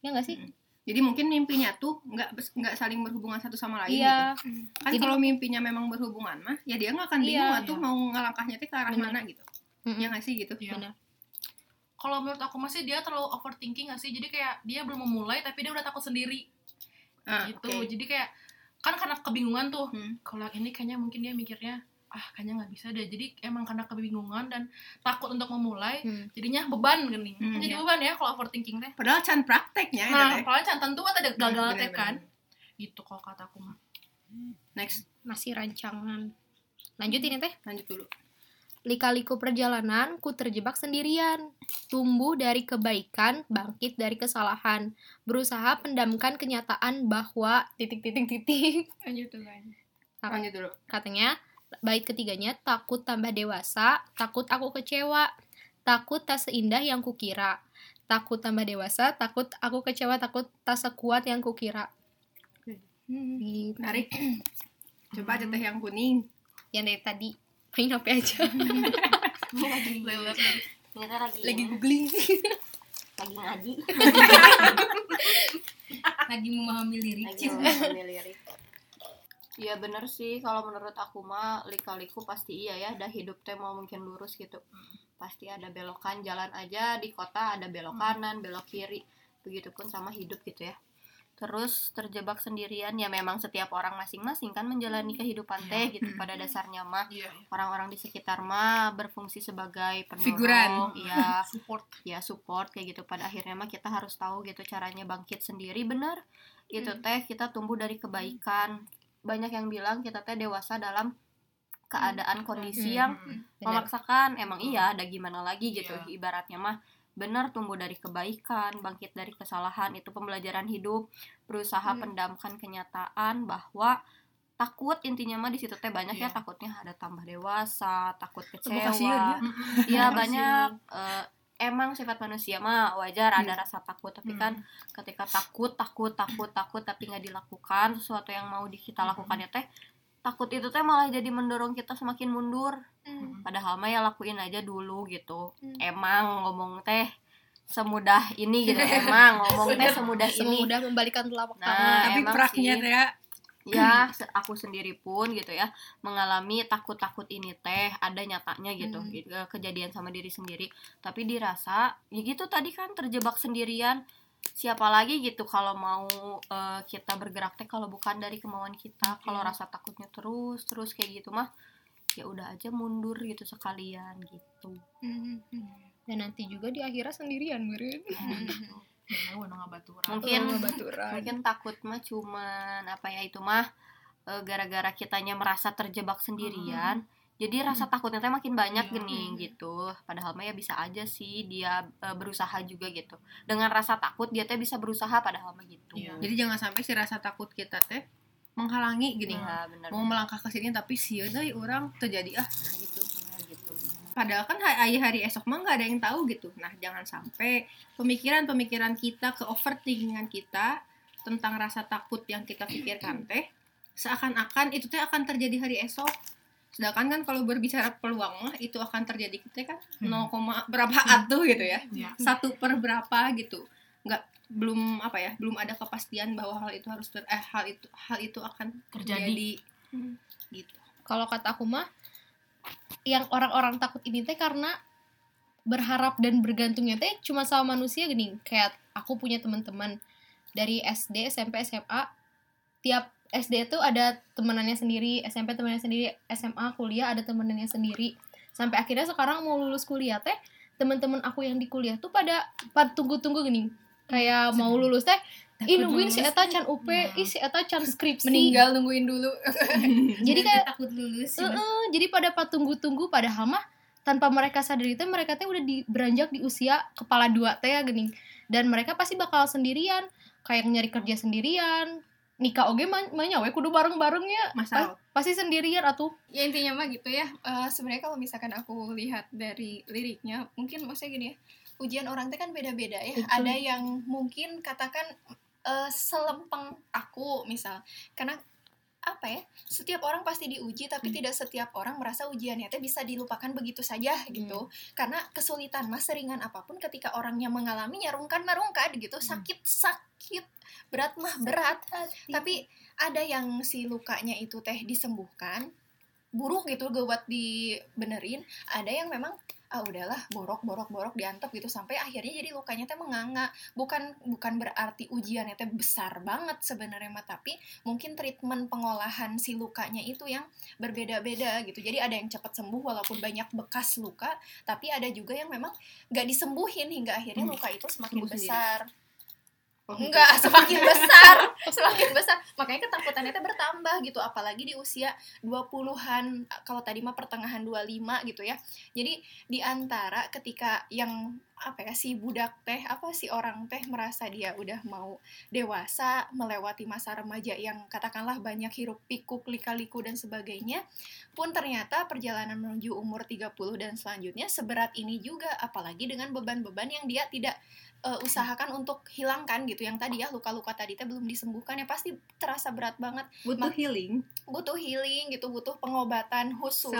Ya 0.00 0.08
nggak 0.10 0.24
sih? 0.24 0.36
Mm. 0.36 0.50
jadi 0.82 1.00
mungkin 1.00 1.26
mimpinya 1.28 1.70
tuh 1.74 2.00
nggak 2.02 2.28
nggak 2.32 2.74
saling 2.74 2.98
berhubungan 3.00 3.38
satu 3.38 3.54
sama 3.54 3.84
lain 3.84 3.94
gitu 3.94 4.02
Iya. 4.02 4.34
kan 4.34 4.90
Jadi- 4.90 4.98
kalau 4.98 5.16
mimpinya 5.16 5.60
memang 5.60 5.86
berhubungan 5.86 6.40
mah 6.40 6.56
ya 6.64 6.74
dia 6.74 6.90
nggak 6.90 7.06
akan 7.06 7.20
bingung 7.20 7.46
Iya. 7.48 7.60
atuh 7.62 7.76
mau 7.76 7.94
ngelangkahnya 8.10 8.56
ke 8.56 8.66
arah 8.68 8.90
Benar. 8.90 9.06
mana 9.06 9.20
gitu 9.22 9.42
Mm-mm. 9.82 9.96
ya 9.96 10.06
nggak 10.08 10.20
sih 10.20 10.34
gitu 10.36 10.54
Iya. 10.56 10.74
Benar. 10.74 10.92
kalau 11.94 12.16
menurut 12.18 12.40
aku 12.40 12.56
masih 12.56 12.80
dia 12.80 12.98
terlalu 13.00 13.28
overthinking 13.30 13.86
gak 13.86 14.00
sih 14.00 14.08
jadi 14.08 14.26
kayak 14.26 14.54
dia 14.64 14.80
belum 14.82 14.98
memulai 14.98 15.40
tapi 15.40 15.60
dia 15.60 15.70
udah 15.70 15.84
takut 15.84 16.00
sendiri 16.00 16.48
Ah, 17.22 17.44
gitu 17.46 17.68
oke. 17.70 17.84
jadi 17.86 18.04
kayak 18.06 18.28
kan 18.80 18.96
karena 18.96 19.16
kebingungan 19.16 19.68
tuh 19.68 19.86
Hmm. 19.88 20.16
kalau 20.20 20.48
ini 20.50 20.70
kayaknya 20.70 20.96
mungkin 20.96 21.20
dia 21.20 21.32
mikirnya 21.32 21.80
ah 22.08 22.26
kayaknya 22.32 22.58
nggak 22.58 22.70
bisa 22.70 22.90
deh 22.90 23.06
jadi 23.06 23.38
emang 23.44 23.62
karena 23.62 23.84
kebingungan 23.84 24.48
dan 24.48 24.66
takut 24.98 25.30
untuk 25.30 25.46
memulai 25.48 26.00
Hmm. 26.00 26.26
jadinya 26.30 26.66
beban 26.66 27.06
gini 27.06 27.32
Hmm, 27.34 27.56
jadi 27.56 27.70
iya. 27.70 27.78
beban 27.78 28.00
ya 28.00 28.12
kalau 28.14 28.34
overthinking 28.34 28.78
teh 28.78 28.90
padahal 28.92 29.20
can 29.20 29.40
prakteknya 29.40 30.06
nah 30.06 30.30
teh. 30.32 30.42
kalau 30.42 30.58
can 30.60 30.78
tentu 30.78 31.00
ada 31.02 31.20
gagal 31.22 31.38
Bener, 31.68 31.78
teh 31.78 31.90
kan 31.90 32.14
gitu 32.74 33.00
kalau 33.00 33.20
kataku 33.20 33.60
mah 33.60 33.76
next 34.72 35.06
Masih 35.20 35.52
rancangan. 35.52 36.32
Lanjut 36.96 37.20
ini 37.20 37.36
teh. 37.36 37.52
lanjut 37.62 37.84
dulu 37.84 38.04
Lika-liku 38.80 39.36
perjalanan, 39.36 40.16
ku 40.24 40.32
terjebak 40.32 40.72
sendirian. 40.80 41.52
Tumbuh 41.92 42.32
dari 42.32 42.64
kebaikan, 42.64 43.44
bangkit 43.52 44.00
dari 44.00 44.16
kesalahan. 44.16 44.96
Berusaha 45.28 45.84
pendamkan 45.84 46.40
kenyataan 46.40 47.04
bahwa 47.04 47.68
titik-titik-titik. 47.76 48.88
Lanjut. 49.04 49.28
Apa? 50.20 50.36
lanjut 50.36 50.52
dulu 50.52 50.70
Katanya, 50.84 51.40
bait 51.80 52.04
ketiganya, 52.04 52.52
takut 52.60 53.00
tambah 53.04 53.32
dewasa, 53.32 54.04
takut 54.12 54.44
aku 54.52 54.68
kecewa, 54.76 55.32
takut 55.80 56.20
tak 56.24 56.44
seindah 56.44 56.84
yang 56.84 57.00
kukira. 57.00 57.64
Takut 58.04 58.36
tambah 58.36 58.68
dewasa, 58.68 59.16
takut 59.16 59.48
aku 59.64 59.80
kecewa, 59.80 60.20
takut 60.20 60.48
tak 60.64 60.76
sekuat 60.76 61.24
yang 61.24 61.40
kukira. 61.40 61.88
Hmm. 63.10 63.42
Gitu. 63.42 63.74
menarik 63.82 64.06
coba 65.18 65.34
aja 65.34 65.42
teh 65.50 65.58
yang 65.58 65.82
kuning 65.82 66.22
Yang 66.70 66.84
dari 66.86 67.00
tadi, 67.02 67.30
main 67.76 67.90
apa 67.94 68.08
aja. 68.10 68.42
Lagi 69.50 70.02
lagi 70.02 70.62
Lagi 71.42 71.42
ini, 71.42 71.62
googling. 71.70 72.06
lagi 73.20 73.34
ngaji, 73.36 73.72
lagi 76.30 76.48
memahami 76.48 76.96
lirik. 77.02 77.26
Lagi 77.28 77.46
memahami 77.50 78.02
lirik. 78.08 78.38
Iya 79.60 79.76
bener 79.76 80.08
sih. 80.08 80.40
Kalau 80.40 80.64
menurut 80.64 80.96
aku 80.96 81.20
mah 81.20 81.66
lika-liku 81.68 82.24
pasti 82.24 82.64
iya 82.64 82.78
ya. 82.78 82.90
Dah 82.96 83.10
hidup 83.10 83.44
teh 83.44 83.58
mau 83.58 83.76
mungkin 83.76 84.06
lurus 84.06 84.40
gitu. 84.40 84.62
Pasti 85.20 85.52
ada 85.52 85.68
belokan 85.68 86.24
jalan 86.24 86.48
aja 86.56 86.96
di 86.96 87.12
kota 87.12 87.60
ada 87.60 87.68
belok 87.68 87.98
kanan 87.98 88.40
belok 88.40 88.64
kiri. 88.64 89.04
Begitupun 89.44 89.90
sama 89.90 90.14
hidup 90.14 90.40
gitu 90.46 90.70
ya 90.70 90.76
terus 91.40 91.88
terjebak 91.96 92.36
sendirian 92.36 92.92
ya 93.00 93.08
memang 93.08 93.40
setiap 93.40 93.72
orang 93.72 93.96
masing-masing 93.96 94.52
kan 94.52 94.68
menjalani 94.68 95.16
kehidupan 95.16 95.56
teh 95.72 95.88
gitu 95.88 96.12
pada 96.20 96.36
dasarnya 96.36 96.84
mah. 96.84 97.08
Iya, 97.08 97.32
orang-orang 97.48 97.88
di 97.88 97.96
sekitar 97.96 98.44
mah 98.44 98.92
berfungsi 98.92 99.40
sebagai 99.40 100.04
pendorong 100.04 100.28
Figuran. 100.28 100.70
ya 101.00 101.40
support. 101.50 101.88
ya 102.04 102.20
support 102.20 102.68
kayak 102.68 102.92
gitu. 102.92 103.08
Pada 103.08 103.24
akhirnya 103.32 103.56
mah 103.56 103.72
kita 103.72 103.88
harus 103.88 104.20
tahu 104.20 104.44
gitu 104.44 104.60
caranya 104.68 105.08
bangkit 105.08 105.40
sendiri. 105.40 105.80
Bener 105.88 106.20
gitu 106.68 106.92
teh 107.00 107.24
kita 107.24 107.48
tumbuh 107.48 107.80
dari 107.80 107.96
kebaikan. 107.96 108.84
Banyak 109.24 109.56
yang 109.56 109.72
bilang 109.72 110.04
kita 110.04 110.20
teh 110.20 110.36
dewasa 110.36 110.76
dalam 110.76 111.16
keadaan 111.88 112.44
kondisi 112.44 113.00
yang 113.00 113.16
Benar. 113.16 113.64
memaksakan. 113.64 114.36
Emang 114.36 114.60
iya 114.60 114.92
ada 114.92 115.08
gimana 115.08 115.40
lagi 115.40 115.72
gitu. 115.72 115.96
Iya. 116.04 116.20
ibaratnya 116.20 116.60
mah 116.60 116.76
benar 117.12 117.50
tumbuh 117.50 117.74
dari 117.74 117.94
kebaikan 117.94 118.78
bangkit 118.78 119.12
dari 119.12 119.32
kesalahan 119.32 119.92
itu 119.92 120.08
pembelajaran 120.08 120.64
hidup 120.64 121.10
berusaha 121.44 121.84
Hmm. 121.86 122.00
pendamkan 122.00 122.54
kenyataan 122.56 123.44
bahwa 123.44 124.00
takut 124.54 125.00
intinya 125.02 125.36
mah 125.36 125.48
di 125.48 125.56
situ 125.56 125.72
teh 125.74 125.88
banyak 125.88 126.14
ya 126.14 126.28
Iya. 126.28 126.36
takutnya 126.36 126.70
ada 126.76 126.92
tambah 126.92 127.24
dewasa 127.24 128.12
takut 128.14 128.44
kasihan 128.46 128.76
ya. 128.76 128.88
kecewa 128.88 129.24
Iya 129.86 130.04
banyak 130.12 130.68
eh, 130.92 131.24
emang 131.60 131.92
sifat 131.92 132.16
manusia 132.18 132.56
mah 132.56 132.96
wajar 132.96 133.32
ada 133.34 133.52
Iya. 133.52 133.58
rasa 133.58 133.80
takut 133.80 134.12
tapi 134.12 134.32
Hmm. 134.32 134.38
kan 134.38 134.52
ketika 134.94 135.24
takut 135.26 135.72
takut 135.74 136.12
takut 136.14 136.48
takut 136.50 136.80
tapi 136.80 137.04
nggak 137.04 137.20
dilakukan 137.22 137.96
sesuatu 137.96 138.30
yang 138.30 138.46
mau 138.46 138.64
kita 138.66 139.00
Hmm. 139.02 139.10
lakukan 139.12 139.36
ya 139.38 139.48
teh 139.50 139.64
takut 140.20 140.48
itu 140.48 140.68
teh 140.68 140.80
malah 140.80 141.08
jadi 141.08 141.26
mendorong 141.28 141.72
kita 141.72 141.94
semakin 141.94 142.28
mundur. 142.28 142.76
Hmm. 143.00 143.40
padahal 143.40 143.74
mah 143.74 143.88
ya 143.88 144.00
lakuin 144.00 144.36
aja 144.36 144.60
dulu 144.60 145.08
gitu. 145.08 145.56
Hmm. 145.56 145.72
emang 145.80 146.44
ngomong 146.44 146.82
teh 146.82 147.08
semudah 147.64 148.34
ini 148.36 148.66
gitu. 148.66 148.76
Emang 149.00 149.40
ngomong 149.40 149.72
teh 149.72 149.88
semudah 149.90 150.28
ini. 150.28 150.36
semudah 150.58 150.78
membalikan 150.82 151.24
telapak 151.24 151.56
Nah, 151.56 151.66
tangan. 151.66 152.00
tapi 152.04 152.18
emang 152.20 152.34
praknya 152.34 152.74
teh 152.76 152.90
ya. 152.90 153.04
Ya 153.62 153.92
aku 154.34 154.56
sendiri 154.56 154.96
pun 154.96 155.30
gitu 155.30 155.52
ya 155.52 155.68
mengalami 156.00 156.64
takut-takut 156.64 157.28
ini 157.28 157.52
teh 157.54 157.92
ada 157.94 158.20
nyatanya 158.20 158.72
gitu 158.74 158.98
Hmm. 158.98 159.12
gitu, 159.12 159.30
kejadian 159.48 159.88
sama 159.90 160.08
diri 160.08 160.28
sendiri. 160.28 160.66
Tapi 160.98 161.22
dirasa 161.24 161.94
ya 162.08 162.20
gitu 162.20 162.44
tadi 162.46 162.68
kan 162.70 162.90
terjebak 162.92 163.36
sendirian 163.36 164.02
siapa 164.40 164.88
lagi 164.92 165.20
gitu 165.24 165.48
kalau 165.48 165.72
mau 165.76 166.06
eh, 166.40 166.80
kita 166.84 167.16
bergerak 167.16 167.56
teh 167.56 167.68
kalau 167.68 167.88
bukan 167.88 168.20
dari 168.20 168.36
kemauan 168.36 168.76
kita. 168.76 169.20
Kalau 169.20 169.40
rasa 169.40 169.68
takutnya 169.68 170.08
terus 170.12 170.64
terus 170.68 170.92
kayak 170.92 171.22
gitu 171.24 171.32
mah 171.32 171.48
ya 172.18 172.26
udah 172.26 172.50
aja 172.54 172.68
mundur 172.74 173.14
gitu 173.22 173.46
sekalian 173.46 174.18
gitu. 174.26 174.74
Hmm. 175.02 175.38
dan 176.08 176.26
nanti 176.26 176.50
juga 176.50 176.74
di 176.74 176.82
akhirat 176.82 177.22
sendirian 177.22 177.62
meren 177.62 178.02
nang 179.46 179.62
baturan. 179.74 180.06
mungkin 180.10 180.40
mungkin 181.14 181.36
takut 181.42 181.76
mah 181.86 182.02
cuman 182.02 182.82
apa 182.90 183.06
ya 183.14 183.22
itu 183.22 183.38
mah 183.38 183.70
eh, 184.26 184.42
gara-gara 184.42 184.90
kitanya 184.90 185.38
merasa 185.38 185.70
terjebak 185.70 186.18
sendirian 186.18 187.06
jadi 187.40 187.64
rasa 187.64 187.88
takutnya 187.88 188.20
teh 188.20 188.28
makin 188.28 188.52
banyak 188.52 188.86
Iya. 188.86 188.94
gening 189.00 189.30
gitu. 189.40 189.88
Padahal 190.04 190.36
mah 190.36 190.44
ya 190.44 190.52
bisa 190.52 190.76
aja 190.76 191.08
sih 191.08 191.48
dia 191.48 191.88
eh, 191.88 192.12
berusaha 192.12 192.52
juga 192.62 192.92
gitu. 192.92 193.16
Dengan 193.48 193.72
rasa 193.72 193.96
takut 193.96 194.28
dia 194.28 194.44
teh 194.44 194.60
bisa 194.60 194.76
berusaha 194.76 195.24
padahal 195.24 195.56
mah 195.56 195.64
gitu. 195.64 195.96
Iya. 195.96 196.20
jadi 196.20 196.44
jangan 196.44 196.60
sampai 196.60 196.84
si 196.84 196.92
rasa 196.92 197.16
takut 197.16 197.48
kita 197.48 197.80
teh 197.80 198.04
menghalangi 198.52 199.16
gini 199.16 199.40
Iya, 199.40 199.64
bener. 199.72 199.88
Mau 199.88 200.04
melangkah 200.04 200.36
ke 200.36 200.52
sini 200.52 200.68
tapi 200.68 201.00
sih 201.00 201.24
euy 201.24 201.56
orang 201.56 201.88
terjadi 201.96 202.36
ah 202.36 202.44
nah 202.44 202.74
gitu. 202.76 203.00
Nah, 203.00 203.40
gitu. 203.48 203.72
Padahal 204.12 204.44
kan 204.44 204.58
hari 204.60 205.00
hari 205.00 205.20
esok 205.24 205.48
mah 205.48 205.64
nggak 205.64 205.76
ada 205.80 205.86
yang 205.88 205.96
tahu 205.96 206.28
gitu. 206.28 206.52
Nah 206.60 206.76
jangan 206.76 207.08
sampai 207.08 207.64
pemikiran-pemikiran 207.96 208.92
kita 209.00 209.32
ke 209.32 209.48
overthinkingan 209.48 210.28
kita 210.28 210.84
tentang 211.24 211.56
rasa 211.56 211.88
takut 211.88 212.20
yang 212.28 212.44
kita 212.44 212.68
pikirkan 212.68 213.24
teh 213.24 213.48
seakan-akan 213.96 214.76
itu 214.76 214.92
teh 214.92 215.00
akan 215.00 215.24
terjadi 215.24 215.56
hari 215.60 215.76
esok 215.80 216.08
sedangkan 216.70 217.06
kan 217.10 217.20
kalau 217.26 217.42
berbicara 217.42 217.90
peluang 217.98 218.46
mah 218.46 218.54
itu 218.62 218.78
akan 218.78 219.02
terjadi 219.02 219.36
kita 219.42 219.74
kan 219.74 219.78
0, 219.98 220.30
berapa 220.70 220.94
atuh 221.18 221.42
gitu 221.44 221.64
ya. 221.66 221.80
Iya. 221.90 222.14
satu 222.16 222.54
per 222.54 222.78
berapa 222.78 223.34
gitu. 223.34 223.66
Nggak 224.06 224.22
belum 224.50 224.98
apa 224.98 225.18
ya 225.22 225.30
belum 225.38 225.54
ada 225.58 225.78
kepastian 225.78 226.34
bahwa 226.34 226.58
hal 226.66 226.74
itu 226.74 226.86
harus 226.90 227.06
ter, 227.10 227.22
eh 227.30 227.42
hal 227.54 227.70
itu 227.70 227.86
hal 228.10 228.18
itu 228.18 228.38
akan 228.42 228.74
terjadi, 228.90 229.58
Hmm. 229.90 230.14
gitu. 230.54 230.70
Kalau 231.02 231.26
kata 231.26 231.54
aku 231.58 231.66
mah 231.66 231.86
yang 233.02 233.26
orang-orang 233.34 233.78
takut 233.82 233.98
ini 234.06 234.22
teh 234.22 234.38
karena 234.38 234.70
berharap 235.66 236.16
dan 236.22 236.38
bergantungnya 236.40 236.94
teh 236.98 237.18
cuma 237.26 237.42
sama 237.42 237.74
manusia 237.74 238.06
gini. 238.06 238.38
Kayak 238.46 238.78
aku 238.94 239.18
punya 239.18 239.42
teman-teman 239.42 239.98
dari 240.54 240.78
SD 240.82 241.30
SMP 241.30 241.62
SMA 241.62 242.06
tiap 242.82 243.10
SD 243.30 243.70
itu 243.70 243.78
ada 243.78 244.18
temenannya 244.34 244.74
sendiri 244.74 245.22
SMP 245.22 245.54
temenannya 245.54 245.82
sendiri 245.82 246.04
SMA 246.34 246.66
kuliah 246.74 247.14
ada 247.14 247.22
temenannya 247.22 247.70
sendiri. 247.70 248.18
Sampai 248.50 248.82
akhirnya 248.82 249.06
sekarang 249.06 249.46
mau 249.46 249.54
lulus 249.54 249.86
kuliah 249.86 250.18
teh 250.18 250.34
teman-teman 250.80 251.22
aku 251.22 251.46
yang 251.46 251.60
di 251.60 251.70
kuliah 251.70 251.94
tuh 252.00 252.10
pada 252.10 252.50
pada 252.74 252.90
tunggu-tunggu 252.92 253.46
gini. 253.46 253.70
Kayak 254.10 254.58
mau 254.58 254.74
lulus 254.74 255.06
teh 255.06 255.18
Ih 255.60 255.76
nungguin 255.76 256.08
si 256.08 256.24
Eta 256.24 256.48
can 256.48 256.64
UP, 256.64 256.88
ih 256.88 257.28
si 257.28 257.36
Eta 257.36 257.60
can 257.68 257.84
skripsi. 257.84 258.24
Meninggal 258.32 258.72
nungguin 258.72 259.04
dulu. 259.04 259.28
Jadi 260.28 260.40
kayak 260.40 260.72
takut 260.72 260.88
lulus. 260.88 261.36
Heeh, 261.36 261.80
jadi 261.92 262.08
pada 262.08 262.32
tunggu-tunggu 262.48 263.12
padahal 263.12 263.44
mah 263.44 263.60
tanpa 264.00 264.32
mereka 264.32 264.64
sadari 264.64 264.96
teh 264.96 265.04
mereka 265.04 265.36
teh 265.36 265.44
udah 265.44 265.60
di 265.60 265.84
beranjak 265.84 266.32
di 266.32 266.40
usia 266.40 266.80
kepala 266.96 267.28
dua 267.28 267.60
teh 267.60 267.76
ya 267.76 267.84
gini. 267.84 268.08
Dan 268.48 268.72
mereka 268.72 268.96
pasti 268.96 269.20
bakal 269.20 269.44
sendirian 269.44 270.08
kayak 270.48 270.64
nyari 270.64 270.88
kerja 270.88 271.20
sendirian 271.20 272.00
nikah 272.40 272.72
oge 272.72 272.88
mah 272.88 273.04
nyawe 273.12 273.48
kudu 273.52 273.68
bareng-barengnya. 273.68 274.56
Masalah 274.56 274.96
pasti 275.12 275.36
sendirian 275.36 275.84
atuh. 275.84 276.08
Ya 276.32 276.48
intinya 276.48 276.80
mah 276.80 276.88
gitu 276.88 277.12
ya. 277.12 277.28
Eh, 277.28 277.68
sebenarnya 277.68 278.08
kalau 278.08 278.16
misalkan 278.16 278.50
aku 278.56 278.96
lihat 278.96 279.28
dari 279.28 279.84
liriknya 279.86 280.48
mungkin 280.56 280.88
maksudnya 280.88 281.12
gini 281.12 281.26
ya 281.30 281.36
ujian 281.80 282.06
orang 282.12 282.28
teh 282.28 282.36
kan 282.40 282.52
beda-beda 282.52 283.00
ya. 283.00 283.16
Betul. 283.16 283.28
ada 283.28 283.54
yang 283.56 283.82
mungkin 284.04 284.64
katakan 284.64 285.04
eh, 285.68 285.90
selempeng 285.92 286.76
aku 286.92 287.44
misal. 287.44 287.84
Karena 288.16 288.36
apa 289.00 289.26
ya 289.32 289.40
setiap 289.64 290.04
orang 290.04 290.20
pasti 290.20 290.44
diuji 290.48 290.84
tapi 290.84 291.08
Hmm. 291.08 291.16
tidak 291.16 291.34
setiap 291.34 291.72
orang 291.74 291.96
merasa 291.96 292.28
ujiannya 292.28 292.68
teh 292.68 292.78
bisa 292.78 293.00
dilupakan 293.00 293.48
begitu 293.56 293.80
saja 293.80 294.12
gitu. 294.28 294.68
Karena 294.92 295.18
kesulitan 295.32 295.88
mas 295.88 296.04
seringan 296.04 296.38
apa 296.44 296.62
pun 296.68 296.76
ketika 296.76 297.16
orangnya 297.16 297.48
mengalaminya 297.48 298.12
rungkan 298.12 298.44
mah 298.44 298.60
rungkan 298.60 298.92
gitu 299.00 299.16
sakit 299.16 299.64
sakit 299.64 300.44
berat 300.92 301.16
mah 301.16 301.36
berat. 301.40 301.80
tapi 302.28 302.68
ada 303.00 303.24
yang 303.24 303.48
si 303.64 303.88
lukanya 303.88 304.36
itu 304.36 304.60
teh 304.60 304.84
disembuhkan 304.84 305.72
buruk 306.30 306.66
gitu 306.70 306.90
gue 306.94 307.02
buat 307.02 307.26
dibenerin 307.26 308.46
ada 308.70 308.90
yang 308.90 309.10
memang 309.10 309.34
ah 309.70 309.86
udahlah 309.86 310.18
borok 310.34 310.66
borok 310.66 310.90
borok 310.90 311.14
diantep 311.14 311.46
gitu 311.54 311.70
sampai 311.70 311.94
akhirnya 311.94 312.42
jadi 312.42 312.50
lukanya 312.50 312.90
teh 312.90 312.98
menganga 312.98 313.54
bukan 313.78 314.18
bukan 314.26 314.58
berarti 314.58 315.06
ujiannya 315.14 315.54
teh 315.54 315.70
besar 315.70 316.18
banget 316.26 316.58
sebenarnya 316.58 317.06
mah 317.06 317.22
tapi 317.22 317.54
mungkin 317.86 318.18
treatment 318.18 318.66
pengolahan 318.66 319.38
si 319.38 319.54
lukanya 319.54 320.02
itu 320.02 320.26
yang 320.26 320.42
berbeda-beda 320.82 321.62
gitu 321.62 321.86
jadi 321.86 322.02
ada 322.02 322.18
yang 322.18 322.26
cepat 322.26 322.50
sembuh 322.50 322.82
walaupun 322.82 323.22
banyak 323.22 323.46
bekas 323.54 324.02
luka 324.02 324.34
tapi 324.66 324.90
ada 324.90 325.06
juga 325.14 325.38
yang 325.38 325.46
memang 325.46 325.70
nggak 326.10 326.26
disembuhin 326.26 326.90
hingga 326.90 327.22
akhirnya 327.22 327.46
Hmm. 327.46 327.54
luka 327.54 327.70
itu 327.70 327.86
semakin 327.86 328.26
besar. 328.26 328.90
Enggak, 329.98 330.36
semakin 330.44 330.78
besar, 330.84 331.36
semakin 331.66 332.10
besar. 332.14 332.36
Makanya 332.54 332.80
ketakutannya 332.86 333.30
itu 333.32 333.42
bertambah 333.42 333.94
gitu, 334.04 334.18
apalagi 334.22 334.62
di 334.68 334.74
usia 334.76 335.16
20-an, 335.42 336.46
kalau 336.62 336.84
tadi 336.84 337.00
mah 337.02 337.16
pertengahan 337.16 337.64
25 337.64 338.28
gitu 338.30 338.42
ya. 338.46 338.54
Jadi 338.94 339.24
di 339.50 339.58
antara 339.64 340.28
ketika 340.30 340.86
yang 340.92 341.40
apa 341.60 341.84
ya 341.84 341.92
si 341.92 342.16
budak 342.16 342.64
teh 342.64 342.80
apa 342.88 343.12
si 343.12 343.28
orang 343.28 343.68
teh 343.68 343.84
merasa 343.84 344.24
dia 344.32 344.56
udah 344.56 344.80
mau 344.88 345.20
dewasa 345.52 346.24
melewati 346.32 346.88
masa 346.88 347.12
remaja 347.12 347.52
yang 347.52 347.84
katakanlah 347.92 348.40
banyak 348.40 348.72
hiruk 348.72 349.04
pikuk 349.04 349.44
lika-liku 349.44 350.00
dan 350.00 350.16
sebagainya 350.16 350.80
pun 351.36 351.52
ternyata 351.52 352.08
perjalanan 352.08 352.56
menuju 352.56 352.96
umur 352.96 353.28
30 353.28 353.52
dan 353.76 353.92
selanjutnya 354.00 354.48
seberat 354.48 354.96
ini 354.96 355.20
juga 355.20 355.52
apalagi 355.60 356.08
dengan 356.08 356.32
beban-beban 356.32 356.88
yang 356.88 357.04
dia 357.04 357.28
tidak 357.28 357.60
eh, 358.00 358.18
usahakan 358.24 358.80
untuk 358.80 359.04
hilangkan 359.12 359.68
gitu. 359.68 359.84
Yang 359.84 359.96
tadi 360.00 360.16
ya 360.24 360.28
luka-luka 360.32 360.72
tadi 360.72 360.96
teh 360.96 361.04
belum 361.04 361.24
disembuhkan 361.24 361.76
ya. 361.78 361.86
Pasti 361.88 362.16
terasa 362.40 362.72
berat 362.72 362.96
banget. 362.96 363.28
Butuh 363.44 363.68
Ma- 363.68 363.74
healing. 363.74 364.24
Butuh 364.48 364.76
healing 364.76 365.30
gitu 365.32 365.48
butuh 365.52 365.76
pengobatan 365.78 366.56
khusus. 366.56 366.92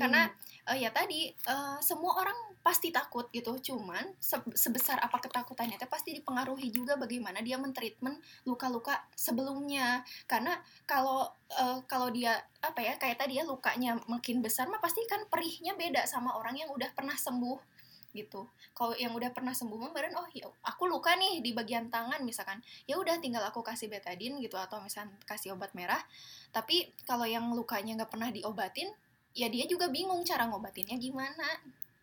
Karena 0.00 0.28
eh, 0.68 0.78
ya 0.84 0.90
tadi 0.92 1.30
eh, 1.32 1.78
semua 1.84 2.20
orang 2.20 2.36
pasti 2.64 2.92
takut 2.92 3.28
gitu. 3.32 3.56
Cuman 3.60 4.12
se- 4.20 4.54
sebesar 4.56 5.00
apa 5.00 5.20
ketakutannya 5.20 5.80
teh 5.80 5.88
pasti 5.88 6.12
dipengaruhi 6.16 6.68
juga 6.68 6.96
bagaimana 7.00 7.40
dia 7.40 7.56
mentreatment 7.56 8.20
luka-luka 8.44 9.04
sebelumnya. 9.16 10.04
Karena 10.28 10.56
kalau 10.88 11.28
eh, 11.52 11.78
kalau 11.88 12.08
dia 12.12 12.36
apa 12.58 12.82
ya 12.82 12.98
kayak 12.98 13.22
tadi 13.22 13.38
ya 13.38 13.46
lukanya 13.46 13.96
makin 14.10 14.42
besar 14.42 14.66
mah 14.66 14.82
pasti 14.82 15.06
kan 15.06 15.22
perihnya 15.30 15.78
beda 15.78 16.02
sama 16.10 16.34
orang 16.34 16.58
yang 16.58 16.70
udah 16.74 16.90
pernah 16.90 17.14
sembuh 17.14 17.77
gitu. 18.18 18.50
Kalau 18.74 18.98
yang 18.98 19.14
udah 19.14 19.30
pernah 19.30 19.54
sembuh 19.54 19.78
mah 19.78 19.92
badan 19.94 20.18
oh 20.18 20.26
ya 20.34 20.50
aku 20.66 20.90
luka 20.90 21.14
nih 21.14 21.38
di 21.38 21.54
bagian 21.54 21.86
tangan 21.86 22.18
misalkan. 22.26 22.58
Ya 22.90 22.98
udah 22.98 23.22
tinggal 23.22 23.46
aku 23.46 23.62
kasih 23.62 23.86
betadine 23.86 24.42
gitu 24.42 24.58
atau 24.58 24.82
misalkan 24.82 25.14
kasih 25.22 25.54
obat 25.54 25.70
merah. 25.78 26.02
Tapi 26.50 26.90
kalau 27.06 27.24
yang 27.24 27.46
lukanya 27.54 28.02
nggak 28.02 28.10
pernah 28.10 28.34
diobatin 28.34 28.90
ya 29.38 29.46
dia 29.46 29.64
juga 29.70 29.86
bingung 29.86 30.26
cara 30.26 30.50
ngobatinnya 30.50 30.98
gimana. 30.98 31.46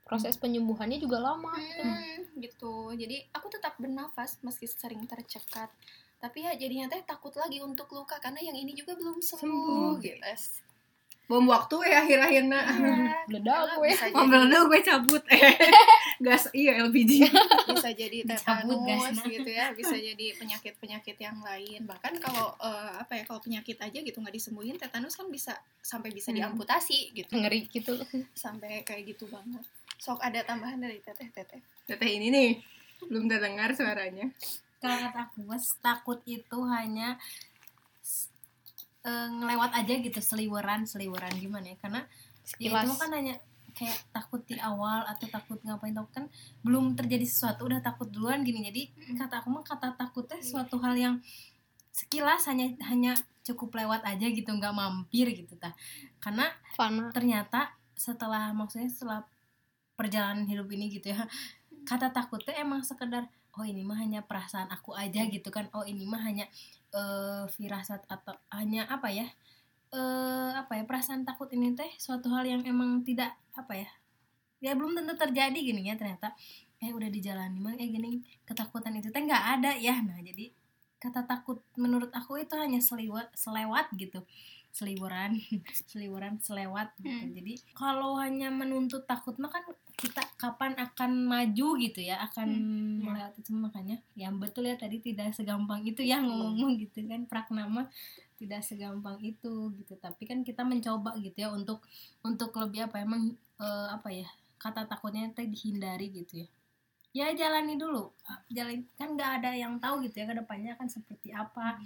Proses 0.05 0.38
penyembuhannya 0.38 1.01
juga 1.01 1.17
lama 1.17 1.50
Hmm, 1.57 2.29
gitu. 2.38 2.93
Jadi 2.93 3.25
aku 3.34 3.50
tetap 3.50 3.75
bernafas 3.81 4.38
meski 4.45 4.69
sering 4.69 5.01
tercekat. 5.10 5.67
Tapi 6.22 6.45
ya 6.45 6.53
jadinya 6.55 6.88
teh 6.88 7.01
takut 7.03 7.34
lagi 7.36 7.60
untuk 7.60 7.89
luka 7.91 8.22
karena 8.22 8.39
yang 8.39 8.55
ini 8.55 8.72
juga 8.77 8.93
belum 8.95 9.19
sembuh, 9.19 9.41
Sembuh. 9.41 9.91
gitu 10.00 10.22
bom 11.25 11.41
waktu 11.46 11.75
ya 11.84 12.01
akhir-akhirnya 12.01 12.62
Iya, 12.67 13.25
Meledak 13.25 13.58
gue. 13.75 13.89
dulu 14.13 14.58
gue 14.70 14.82
cabut. 14.82 15.24
Gas 16.25 16.48
iya 16.51 16.79
LPG 16.79 17.27
bisa 17.67 17.89
jadi 17.91 18.17
tetanus 18.24 19.17
gitu 19.20 19.50
ya. 19.50 19.74
Bisa 19.74 19.98
jadi 20.08 20.25
penyakit 20.34 20.77
penyakit 20.77 21.17
yang 21.17 21.38
lain. 21.39 21.84
Bahkan 21.84 22.22
kalau 22.22 22.53
eh, 22.58 22.91
apa 22.96 23.17
ya 23.17 23.24
kalau 23.24 23.41
penyakit 23.41 23.75
aja 23.75 23.98
gitu 23.98 24.15
nggak 24.15 24.32
disembuhin 24.32 24.77
tetanus 24.77 25.13
kan 25.13 25.27
bisa 25.27 25.51
sampai 25.79 26.10
bisa 26.10 26.29
Hmm. 26.29 26.39
diamputasi 26.41 27.12
gitu. 27.13 27.32
Ngeri 27.32 27.67
gitu. 27.67 27.98
Sampai 28.32 28.82
kayak 28.82 29.10
gitu 29.10 29.25
banget. 29.25 29.65
Sok 29.98 30.20
ada 30.20 30.39
tambahan 30.41 30.77
dari 30.77 31.00
teteh 31.00 31.27
teteh. 31.29 31.60
Teteh 31.86 32.10
ini 32.12 32.27
nih 32.29 32.50
belum 33.03 33.25
terdengar 33.25 33.72
suaranya. 33.72 34.29
Kalau 34.77 34.98
kata 35.01 35.20
aku 35.25 35.41
mas 35.41 35.74
takut 35.79 36.22
itu 36.24 36.58
hanya 36.67 37.17
eh, 39.06 39.28
ngelewat 39.30 39.72
aja 39.78 39.94
gitu 40.02 40.20
seliweran 40.20 40.90
seliweran 40.90 41.34
gimana 41.38 41.72
ya? 41.72 41.78
Karena 41.78 42.02
ya 42.58 42.82
itu 42.82 42.94
kan 42.98 43.12
hanya 43.14 43.38
kayak 43.76 44.00
takut 44.16 44.42
di 44.48 44.56
awal 44.58 45.04
atau 45.04 45.28
takut 45.28 45.60
ngapain 45.62 45.92
takut 45.92 46.14
kan 46.16 46.26
belum 46.64 46.96
terjadi 46.96 47.28
sesuatu 47.28 47.68
udah 47.68 47.84
takut 47.86 48.10
duluan 48.10 48.42
gini. 48.42 48.66
Jadi 48.66 48.82
kata 49.20 49.44
aku 49.44 49.54
mah 49.54 49.64
kata 49.68 49.94
takutnya 49.94 50.40
suatu 50.42 50.82
hal 50.82 50.96
yang 50.96 51.16
sekilas 51.92 52.48
hanya 52.50 52.76
hanya 52.90 53.14
cukup 53.46 53.78
lewat 53.78 54.02
aja 54.04 54.26
gitu 54.26 54.50
nggak 54.50 54.74
mampir 54.74 55.30
gitu 55.32 55.54
tah. 55.60 55.76
Karena 56.18 56.50
fana. 56.74 57.14
ternyata 57.14 57.76
setelah 57.96 58.52
maksudnya 58.52 58.92
setelah 58.92 59.22
perjalanan 59.96 60.44
hidup 60.44 60.68
ini 60.76 60.92
gitu 60.92 61.16
ya 61.16 61.24
kata 61.88 62.12
takutnya 62.12 62.58
emang 62.60 62.84
sekedar 62.84 63.30
oh 63.58 63.66
ini 63.66 63.82
mah 63.84 63.98
hanya 64.00 64.22
perasaan 64.26 64.70
aku 64.72 64.92
aja 64.96 65.26
gitu 65.28 65.50
kan. 65.54 65.68
Oh 65.76 65.84
ini 65.88 66.04
mah 66.08 66.22
hanya 66.24 66.46
eh, 66.94 67.44
firasat 67.50 68.04
atau 68.08 68.36
hanya 68.54 68.88
apa 68.90 69.10
ya 69.12 69.28
eh 69.96 70.52
apa 70.58 70.76
ya 70.82 70.84
perasaan 70.90 71.24
takut 71.24 71.48
ini 71.56 71.72
teh 71.78 71.88
suatu 72.02 72.28
hal 72.34 72.44
yang 72.44 72.62
emang 72.68 73.06
tidak 73.08 73.32
apa 73.56 73.74
ya 73.80 73.90
ya 74.60 74.72
belum 74.76 74.98
tentu 74.98 75.14
terjadi 75.16 75.56
gini 75.56 75.88
ya 75.88 75.96
ternyata. 76.00 76.36
Eh 76.84 76.92
udah 76.92 77.08
dijalani 77.08 77.58
mah 77.64 77.76
eh 77.80 77.88
gini 77.88 78.20
ketakutan 78.44 78.94
itu 79.00 79.10
teh 79.14 79.22
nggak 79.24 79.44
ada 79.60 79.72
ya. 79.80 80.02
Nah 80.04 80.20
jadi 80.20 80.52
kata 81.00 81.28
takut 81.30 81.62
menurut 81.78 82.10
aku 82.16 82.42
itu 82.42 82.56
hanya 82.58 82.80
seliwat 82.82 83.30
selewat 83.38 83.94
gitu 84.00 84.26
seliburan 84.75 85.39
seliburan 85.89 86.36
selewat 86.44 86.91
gitu. 87.00 87.08
Hmm. 87.08 87.32
jadi 87.32 87.53
kalau 87.72 88.20
hanya 88.20 88.51
menuntut 88.51 89.08
takut 89.08 89.39
mah 89.39 89.48
kan 89.48 89.63
kita 89.96 90.27
kapan 90.36 90.75
akan 90.75 91.12
maju 91.24 91.67
gitu 91.79 92.03
ya 92.03 92.20
akan 92.27 92.48
melewati 93.00 93.39
itu 93.39 93.51
makanya. 93.55 93.98
Yang 94.20 94.36
betul 94.44 94.63
ya 94.67 94.75
tadi 94.75 95.00
tidak 95.00 95.32
segampang 95.32 95.88
itu 95.88 96.03
ya 96.03 96.20
ngomong 96.20 96.75
gitu 96.75 97.08
kan 97.08 97.24
praknama 97.32 97.88
tidak 98.36 98.62
segampang 98.67 99.15
itu 99.24 99.72
gitu. 99.79 99.96
Tapi 99.96 100.27
kan 100.27 100.44
kita 100.44 100.67
mencoba 100.67 101.15
gitu 101.24 101.48
ya 101.48 101.50
untuk 101.55 101.79
untuk 102.27 102.51
lebih 102.60 102.91
apa 102.91 103.00
emang 103.08 103.39
eh, 103.63 103.88
apa 103.88 104.12
ya 104.12 104.27
kata 104.60 104.84
takutnya 104.84 105.32
teh 105.32 105.48
dihindari 105.48 106.12
gitu 106.12 106.44
ya. 106.44 106.48
Ya 107.15 107.27
jalani 107.32 107.79
dulu. 107.79 108.12
Ah, 108.27 108.44
jalan 108.51 108.84
kan 109.00 109.15
nggak 109.15 109.32
ada 109.39 109.55
yang 109.55 109.79
tahu 109.79 110.03
gitu 110.03 110.20
ya 110.20 110.27
ke 110.27 110.36
depannya 110.36 110.75
akan 110.75 110.91
seperti 110.91 111.32
apa. 111.32 111.79